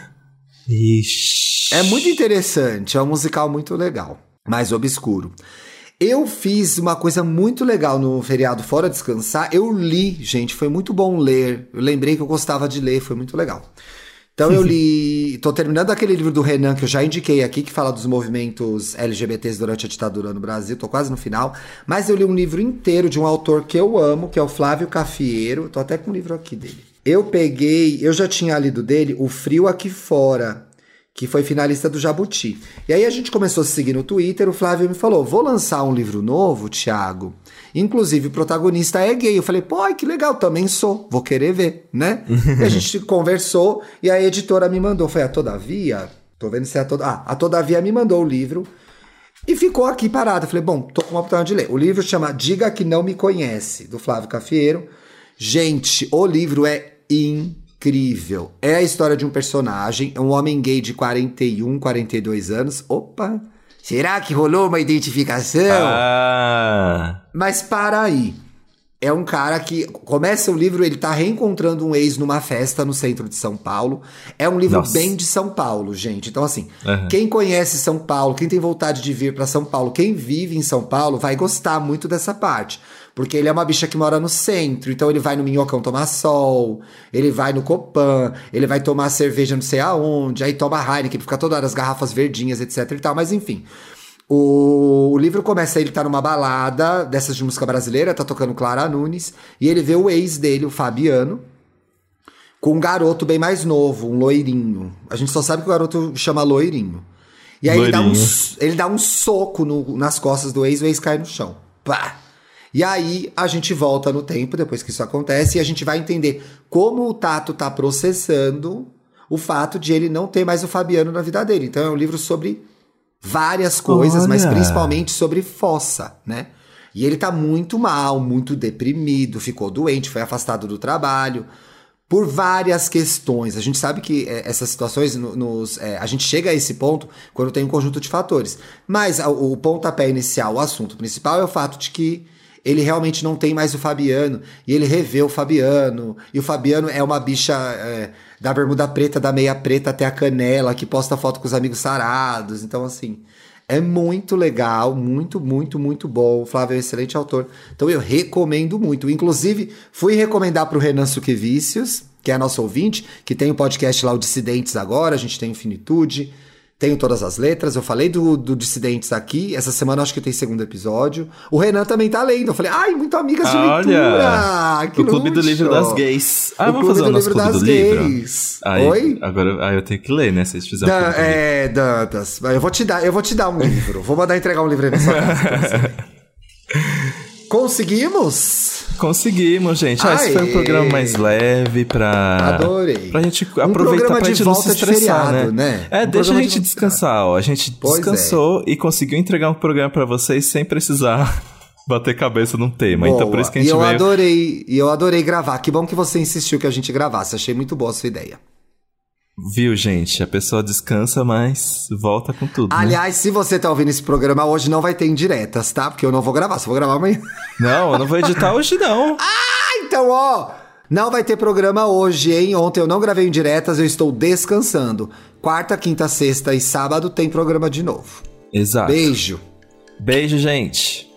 Ixi. 0.69 1.75
É 1.75 1.83
muito 1.83 2.07
interessante, 2.07 2.95
é 2.95 3.01
um 3.01 3.05
musical 3.07 3.49
muito 3.49 3.75
legal, 3.75 4.19
mais 4.47 4.71
obscuro. 4.71 5.33
Eu 6.05 6.27
fiz 6.27 6.77
uma 6.77 6.97
coisa 6.97 7.23
muito 7.23 7.63
legal 7.63 7.97
no 7.97 8.21
feriado 8.21 8.61
Fora 8.61 8.89
Descansar. 8.89 9.47
Eu 9.53 9.71
li, 9.71 10.21
gente, 10.21 10.53
foi 10.53 10.67
muito 10.67 10.93
bom 10.93 11.17
ler. 11.17 11.69
Eu 11.73 11.79
lembrei 11.79 12.17
que 12.17 12.21
eu 12.21 12.27
gostava 12.27 12.67
de 12.67 12.81
ler, 12.81 12.99
foi 12.99 13.15
muito 13.15 13.37
legal. 13.37 13.61
Então 14.33 14.51
eu 14.51 14.61
li. 14.61 15.37
tô 15.41 15.53
terminando 15.53 15.91
aquele 15.91 16.13
livro 16.13 16.29
do 16.29 16.41
Renan 16.41 16.75
que 16.75 16.83
eu 16.83 16.89
já 16.89 17.01
indiquei 17.01 17.41
aqui, 17.41 17.61
que 17.63 17.71
fala 17.71 17.89
dos 17.89 18.05
movimentos 18.05 18.95
LGBTs 18.95 19.57
durante 19.57 19.85
a 19.85 19.89
ditadura 19.89 20.33
no 20.33 20.41
Brasil, 20.41 20.75
tô 20.75 20.89
quase 20.89 21.09
no 21.09 21.15
final. 21.15 21.53
Mas 21.87 22.09
eu 22.09 22.17
li 22.17 22.25
um 22.25 22.35
livro 22.35 22.59
inteiro 22.59 23.09
de 23.09 23.17
um 23.17 23.25
autor 23.25 23.63
que 23.63 23.77
eu 23.77 23.97
amo, 23.97 24.27
que 24.27 24.37
é 24.37 24.43
o 24.43 24.49
Flávio 24.49 24.89
Cafieiro. 24.89 25.69
Tô 25.69 25.79
até 25.79 25.97
com 25.97 26.11
o 26.11 26.13
livro 26.13 26.33
aqui 26.33 26.57
dele. 26.57 26.83
Eu 27.05 27.23
peguei, 27.23 27.99
eu 28.01 28.11
já 28.11 28.27
tinha 28.27 28.59
lido 28.59 28.83
dele 28.83 29.15
O 29.17 29.29
Frio 29.29 29.69
Aqui 29.69 29.89
Fora, 29.89 30.67
que 31.13 31.27
foi 31.27 31.43
finalista 31.43 31.87
do 31.87 31.99
Jabuti. 31.99 32.59
E 32.87 32.93
aí 32.93 33.05
a 33.05 33.09
gente 33.09 33.29
começou 33.29 33.61
a 33.61 33.65
se 33.65 33.71
seguir 33.71 33.93
no 33.93 34.03
Twitter, 34.03 34.49
o 34.49 34.53
Flávio 34.53 34.89
me 34.89 34.95
falou: 34.95 35.23
vou 35.23 35.41
lançar 35.41 35.83
um 35.83 35.93
livro 35.93 36.21
novo, 36.21 36.69
Thiago. 36.69 37.33
Inclusive, 37.75 38.27
o 38.27 38.31
protagonista 38.31 38.99
é 38.99 39.13
gay. 39.13 39.37
Eu 39.37 39.43
falei, 39.43 39.61
pô, 39.61 39.93
que 39.95 40.05
legal, 40.05 40.35
também 40.35 40.67
sou, 40.67 41.07
vou 41.11 41.21
querer 41.21 41.53
ver, 41.53 41.89
né? 41.93 42.23
e 42.59 42.63
a 42.63 42.69
gente 42.69 42.99
conversou 43.01 43.81
e 44.01 44.09
a 44.09 44.21
editora 44.21 44.67
me 44.67 44.79
mandou. 44.79 45.07
Foi 45.07 45.21
a 45.21 45.29
Todavia? 45.29 46.09
Tô 46.39 46.49
vendo 46.49 46.65
se 46.65 46.77
é 46.77 46.81
a 46.81 46.85
Todavia. 46.85 47.13
Ah, 47.13 47.31
a 47.31 47.35
Todavia 47.35 47.81
me 47.81 47.91
mandou 47.91 48.23
o 48.23 48.27
livro. 48.27 48.63
E 49.47 49.55
ficou 49.55 49.85
aqui 49.85 50.07
parado. 50.07 50.45
Eu 50.45 50.49
falei, 50.49 50.63
bom, 50.63 50.81
tô 50.81 51.01
com 51.01 51.11
uma 51.11 51.19
oportunidade 51.19 51.49
de 51.49 51.55
ler. 51.55 51.67
O 51.69 51.77
livro 51.77 52.01
chama 52.01 52.31
Diga 52.31 52.71
Que 52.71 52.85
Não 52.85 53.03
Me 53.03 53.13
Conhece, 53.13 53.87
do 53.87 53.99
Flávio 53.99 54.29
Cafieiro. 54.29 54.87
Gente, 55.37 56.07
o 56.11 56.25
livro 56.25 56.65
é 56.65 56.93
incrível. 57.09 57.62
É 58.61 58.75
a 58.75 58.81
história 58.81 59.17
de 59.17 59.25
um 59.25 59.29
personagem, 59.29 60.13
um 60.17 60.29
homem 60.29 60.61
gay 60.61 60.79
de 60.79 60.93
41, 60.93 61.79
42 61.79 62.51
anos. 62.51 62.85
Opa! 62.87 63.41
Será 63.81 64.21
que 64.21 64.33
rolou 64.33 64.69
uma 64.69 64.79
identificação? 64.79 65.61
Ah. 65.85 67.21
Mas 67.33 67.61
para 67.61 68.01
aí. 68.01 68.33
É 69.01 69.11
um 69.11 69.25
cara 69.25 69.59
que 69.59 69.85
começa 69.85 70.49
o 70.49 70.55
livro, 70.55 70.81
ele 70.81 70.95
tá 70.95 71.11
reencontrando 71.11 71.85
um 71.85 71.93
ex 71.93 72.17
numa 72.17 72.39
festa 72.39 72.85
no 72.85 72.93
centro 72.93 73.27
de 73.27 73.35
São 73.35 73.57
Paulo. 73.57 74.01
É 74.39 74.47
um 74.47 74.57
livro 74.57 74.77
Nossa. 74.77 74.93
bem 74.93 75.13
de 75.13 75.25
São 75.25 75.49
Paulo, 75.49 75.93
gente. 75.93 76.29
Então, 76.29 76.41
assim, 76.41 76.69
uhum. 76.85 77.09
quem 77.09 77.27
conhece 77.27 77.77
São 77.77 77.99
Paulo, 77.99 78.33
quem 78.33 78.47
tem 78.47 78.61
vontade 78.61 79.01
de 79.01 79.11
vir 79.11 79.35
para 79.35 79.45
São 79.45 79.65
Paulo, 79.65 79.91
quem 79.91 80.13
vive 80.13 80.55
em 80.55 80.61
São 80.61 80.83
Paulo, 80.83 81.17
vai 81.17 81.35
gostar 81.35 81.81
muito 81.81 82.07
dessa 82.07 82.33
parte. 82.33 82.79
Porque 83.15 83.37
ele 83.37 83.47
é 83.47 83.51
uma 83.51 83.63
bicha 83.63 83.87
que 83.87 83.95
mora 83.95 84.19
no 84.19 84.27
centro, 84.27 84.91
então 84.91 85.09
ele 85.09 85.19
vai 85.19 85.35
no 85.35 85.43
Minhocão 85.43 85.79
tomar 85.79 86.07
sol, 86.07 86.81
ele 87.11 87.29
vai 87.29 87.53
no 87.53 87.61
Copan, 87.61 88.33
ele 88.51 88.65
vai 88.65 88.81
tomar 88.81 89.09
cerveja 89.09 89.55
não 89.55 89.61
sei 89.61 89.79
aonde, 89.79 90.43
aí 90.43 90.53
toma 90.53 90.81
Heineken, 90.81 91.21
fica 91.21 91.37
toda 91.37 91.55
hora 91.55 91.65
as 91.65 91.75
garrafas 91.75 92.11
verdinhas, 92.11 92.59
etc 92.59 92.91
e 92.91 92.99
tal, 92.99 93.13
mas 93.13 93.31
enfim. 93.31 93.63
O, 94.27 95.11
o 95.13 95.17
livro 95.19 95.43
começa, 95.43 95.79
ele 95.79 95.91
tá 95.91 96.03
numa 96.03 96.21
balada 96.21 97.05
dessas 97.05 97.35
de 97.35 97.43
música 97.43 97.67
brasileira, 97.67 98.15
tá 98.15 98.23
tocando 98.23 98.55
Clara 98.55 98.89
Nunes, 98.89 99.33
e 99.61 99.69
ele 99.69 99.83
vê 99.83 99.95
o 99.95 100.09
ex 100.09 100.39
dele, 100.39 100.65
o 100.65 100.71
Fabiano, 100.71 101.39
com 102.59 102.73
um 102.73 102.79
garoto 102.79 103.27
bem 103.27 103.37
mais 103.37 103.63
novo, 103.63 104.09
um 104.09 104.17
loirinho. 104.17 104.91
A 105.07 105.15
gente 105.15 105.29
só 105.29 105.41
sabe 105.43 105.61
que 105.61 105.69
o 105.69 105.71
garoto 105.71 106.13
chama 106.15 106.41
loirinho. 106.41 107.03
E 107.61 107.69
aí 107.69 107.77
ele 107.79 107.91
dá, 107.91 108.01
um, 108.01 108.13
ele 108.59 108.75
dá 108.75 108.87
um 108.87 108.97
soco 108.97 109.63
no, 109.63 109.95
nas 109.95 110.17
costas 110.17 110.51
do 110.51 110.65
ex, 110.65 110.81
o 110.81 110.85
ex 110.85 110.99
cai 110.99 111.17
no 111.17 111.25
chão. 111.25 111.57
Pá! 111.83 112.17
E 112.73 112.83
aí 112.83 113.31
a 113.35 113.45
gente 113.45 113.73
volta 113.73 114.11
no 114.11 114.23
tempo 114.23 114.57
depois 114.57 114.81
que 114.81 114.89
isso 114.89 115.03
acontece 115.03 115.57
e 115.57 115.61
a 115.61 115.63
gente 115.63 115.85
vai 115.85 115.99
entender 115.99 116.43
como 116.69 117.07
o 117.07 117.13
Tato 117.13 117.53
tá 117.53 117.69
processando 117.69 118.87
o 119.29 119.37
fato 119.37 119.77
de 119.77 119.93
ele 119.93 120.09
não 120.09 120.27
ter 120.27 120.43
mais 120.43 120.63
o 120.63 120.67
Fabiano 120.67 121.11
na 121.11 121.21
vida 121.21 121.43
dele. 121.43 121.67
Então 121.67 121.85
é 121.85 121.89
um 121.89 121.95
livro 121.95 122.17
sobre 122.17 122.65
várias 123.21 123.79
coisas, 123.79 124.23
Olha. 124.23 124.29
mas 124.29 124.45
principalmente 124.45 125.11
sobre 125.11 125.41
fossa, 125.41 126.17
né? 126.25 126.47
E 126.95 127.05
ele 127.05 127.17
tá 127.17 127.31
muito 127.31 127.79
mal, 127.79 128.19
muito 128.19 128.55
deprimido, 128.55 129.39
ficou 129.39 129.71
doente, 129.71 130.09
foi 130.09 130.21
afastado 130.21 130.67
do 130.67 130.77
trabalho 130.77 131.45
por 132.07 132.27
várias 132.27 132.87
questões. 132.87 133.57
A 133.57 133.61
gente 133.61 133.77
sabe 133.77 134.01
que 134.01 134.27
é, 134.27 134.47
essas 134.47 134.69
situações 134.69 135.15
nos, 135.15 135.79
é, 135.79 135.97
a 135.97 136.05
gente 136.05 136.23
chega 136.23 136.51
a 136.51 136.53
esse 136.53 136.75
ponto 136.75 137.09
quando 137.33 137.51
tem 137.51 137.63
um 137.63 137.67
conjunto 137.67 137.99
de 137.99 138.07
fatores. 138.07 138.59
Mas 138.87 139.19
o, 139.19 139.53
o 139.53 139.57
pontapé 139.57 140.07
inicial, 140.07 140.55
o 140.55 140.59
assunto 140.59 140.95
principal 140.95 141.39
é 141.39 141.43
o 141.43 141.47
fato 141.47 141.79
de 141.79 141.89
que 141.89 142.27
ele 142.63 142.81
realmente 142.81 143.23
não 143.23 143.35
tem 143.35 143.53
mais 143.53 143.73
o 143.73 143.77
Fabiano. 143.77 144.41
E 144.67 144.73
ele 144.73 144.85
revê 144.85 145.21
o 145.21 145.29
Fabiano. 145.29 146.15
E 146.33 146.39
o 146.39 146.43
Fabiano 146.43 146.89
é 146.89 147.03
uma 147.03 147.19
bicha 147.19 147.53
é, 147.53 148.11
da 148.39 148.53
bermuda 148.53 148.87
preta, 148.87 149.19
da 149.19 149.31
meia 149.31 149.53
preta 149.53 149.89
até 149.89 150.05
a 150.05 150.11
canela, 150.11 150.73
que 150.73 150.85
posta 150.85 151.17
foto 151.17 151.39
com 151.39 151.47
os 151.47 151.53
amigos 151.53 151.79
sarados. 151.79 152.63
Então, 152.63 152.85
assim, 152.85 153.19
é 153.67 153.81
muito 153.81 154.35
legal, 154.35 154.95
muito, 154.95 155.39
muito, 155.39 155.77
muito 155.77 156.07
bom. 156.07 156.43
O 156.43 156.45
Flávio 156.45 156.73
é 156.73 156.77
um 156.77 156.79
excelente 156.79 157.17
autor. 157.17 157.47
Então 157.75 157.89
eu 157.89 157.99
recomendo 157.99 158.79
muito. 158.79 159.09
Inclusive, 159.09 159.71
fui 159.91 160.15
recomendar 160.15 160.67
para 160.67 160.77
o 160.77 160.81
Renan 160.81 161.05
Suquevicius, 161.05 162.03
que 162.21 162.31
é 162.31 162.37
nosso 162.37 162.61
ouvinte, 162.61 163.05
que 163.25 163.35
tem 163.35 163.51
o 163.51 163.55
podcast 163.55 164.05
lá, 164.05 164.13
o 164.13 164.17
Dissidentes 164.17 164.75
agora, 164.77 165.15
a 165.15 165.17
gente 165.17 165.37
tem 165.39 165.51
Infinitude. 165.51 166.33
Tenho 166.83 166.97
todas 166.97 167.23
as 167.23 167.37
letras. 167.37 167.77
Eu 167.77 167.81
falei 167.81 168.09
do, 168.09 168.35
do 168.35 168.57
Dissidentes 168.57 169.13
aqui. 169.13 169.55
Essa 169.55 169.71
semana 169.71 170.01
acho 170.01 170.13
que 170.13 170.19
tem 170.19 170.33
segundo 170.33 170.61
episódio. 170.63 171.29
O 171.49 171.57
Renan 171.57 171.85
também 171.85 172.09
tá 172.09 172.21
lendo. 172.21 172.49
Eu 172.49 172.53
falei, 172.53 172.69
ai, 172.75 172.91
muito 172.91 173.15
amigas 173.15 173.49
de 173.49 173.55
Olha, 173.55 173.85
leitura. 173.85 174.91
Que 174.93 175.01
o 175.01 175.05
Clube 175.05 175.29
do 175.29 175.39
Livro 175.39 175.69
das 175.69 175.93
Gays. 175.93 176.53
Ah, 176.57 176.69
o 176.69 176.73
vamos 176.73 176.89
fazer 176.89 177.03
o 177.03 177.09
nosso 177.09 177.31
Clube 177.31 177.51
do 177.53 177.59
Gays. 177.61 178.01
Livro. 178.01 178.29
Aí, 178.65 178.85
Oi? 178.85 179.17
Agora 179.21 179.65
aí 179.65 179.75
eu 179.75 179.81
tenho 179.81 180.01
que 180.01 180.11
ler, 180.11 180.33
né? 180.33 180.43
Se 180.43 180.51
vocês 180.51 180.67
fizerem 180.67 180.93
da, 180.93 181.11
É, 181.11 181.69
Dantas. 181.69 182.41
Eu 182.43 182.59
vou 182.59 182.69
te 182.69 182.83
dar, 182.83 183.01
eu 183.01 183.13
vou 183.13 183.21
te 183.21 183.33
dar 183.33 183.47
um 183.47 183.59
livro. 183.59 184.01
Vou 184.01 184.17
mandar 184.17 184.35
entregar 184.35 184.61
um 184.61 184.67
livro 184.67 184.83
aí 184.83 184.91
na 184.91 184.99
sua 184.99 185.13
casa. 185.13 185.91
Conseguimos? 187.47 188.82
Conseguimos, 189.03 189.79
gente. 189.79 190.07
Ah, 190.07 190.15
esse 190.15 190.31
foi 190.31 190.43
um 190.43 190.51
programa 190.53 190.89
mais 190.89 191.15
leve 191.15 191.83
pra. 191.83 192.55
Adorei. 192.55 193.09
Pra 193.09 193.21
gente 193.21 193.45
um 193.57 193.61
aproveitar 193.61 194.15
pra 194.15 194.27
gente 194.27 194.45
não 194.45 194.55
se 194.55 194.69
estressar, 194.69 195.27
feriado, 195.27 195.51
né? 195.51 195.71
né? 195.71 195.87
É, 195.91 196.07
um 196.07 196.09
deixa 196.09 196.31
a 196.31 196.41
gente 196.41 196.53
de... 196.53 196.59
descansar, 196.61 197.25
ó. 197.25 197.35
A 197.35 197.41
gente 197.41 197.69
pois 197.81 197.97
descansou 197.97 198.63
é. 198.65 198.71
e 198.71 198.77
conseguiu 198.77 199.19
entregar 199.19 199.49
um 199.49 199.53
programa 199.53 199.89
para 199.89 200.05
vocês 200.05 200.45
sem 200.45 200.63
precisar 200.63 201.43
bater 201.85 202.15
cabeça 202.15 202.55
num 202.55 202.69
tema. 202.69 203.05
Boa. 203.05 203.17
Então 203.17 203.29
por 203.29 203.41
isso 203.41 203.51
que 203.51 203.59
a 203.59 203.61
gente 203.61 203.71
e 203.71 203.73
eu 203.73 203.79
veio... 203.79 203.91
adorei, 203.91 204.65
e 204.65 204.77
eu 204.77 204.89
adorei 204.89 205.21
gravar. 205.21 205.57
Que 205.57 205.69
bom 205.69 205.85
que 205.85 205.95
você 205.95 206.19
insistiu 206.19 206.57
que 206.57 206.65
a 206.65 206.71
gente 206.71 206.89
gravasse. 206.93 207.35
Achei 207.35 207.53
muito 207.53 207.75
boa 207.75 207.91
a 207.91 207.93
sua 207.93 208.07
ideia. 208.07 208.39
Viu, 209.55 209.75
gente? 209.75 210.21
A 210.21 210.27
pessoa 210.27 210.61
descansa, 210.61 211.23
mas 211.23 211.87
volta 211.99 212.31
com 212.33 212.45
tudo. 212.45 212.75
Né? 212.75 212.81
Aliás, 212.81 213.15
se 213.15 213.31
você 213.31 213.57
tá 213.57 213.69
ouvindo 213.69 213.89
esse 213.89 214.03
programa 214.03 214.45
hoje, 214.45 214.69
não 214.69 214.79
vai 214.81 214.93
ter 214.93 215.07
indiretas, 215.07 215.71
tá? 215.71 215.89
Porque 215.89 216.05
eu 216.05 216.11
não 216.11 216.21
vou 216.21 216.33
gravar, 216.33 216.59
só 216.59 216.67
vou 216.67 216.75
gravar 216.75 216.93
amanhã. 216.93 217.19
Não, 217.59 217.93
eu 217.93 217.99
não 217.99 218.05
vou 218.05 218.19
editar 218.19 218.53
hoje, 218.55 218.77
não. 218.77 219.17
ah, 219.19 219.77
então, 219.83 220.09
ó. 220.09 220.51
Não 220.87 221.09
vai 221.09 221.23
ter 221.23 221.35
programa 221.37 221.87
hoje, 221.87 222.31
hein? 222.31 222.55
Ontem 222.55 222.79
eu 222.79 222.85
não 222.85 222.99
gravei 222.99 223.27
indiretas, 223.27 223.79
eu 223.79 223.85
estou 223.85 224.11
descansando. 224.11 225.09
Quarta, 225.41 225.75
quinta, 225.77 226.07
sexta 226.07 226.53
e 226.53 226.61
sábado 226.61 227.09
tem 227.09 227.27
programa 227.27 227.69
de 227.69 227.81
novo. 227.81 228.21
Exato. 228.53 228.91
Beijo. 228.91 229.39
Beijo, 229.99 230.37
gente. 230.37 231.11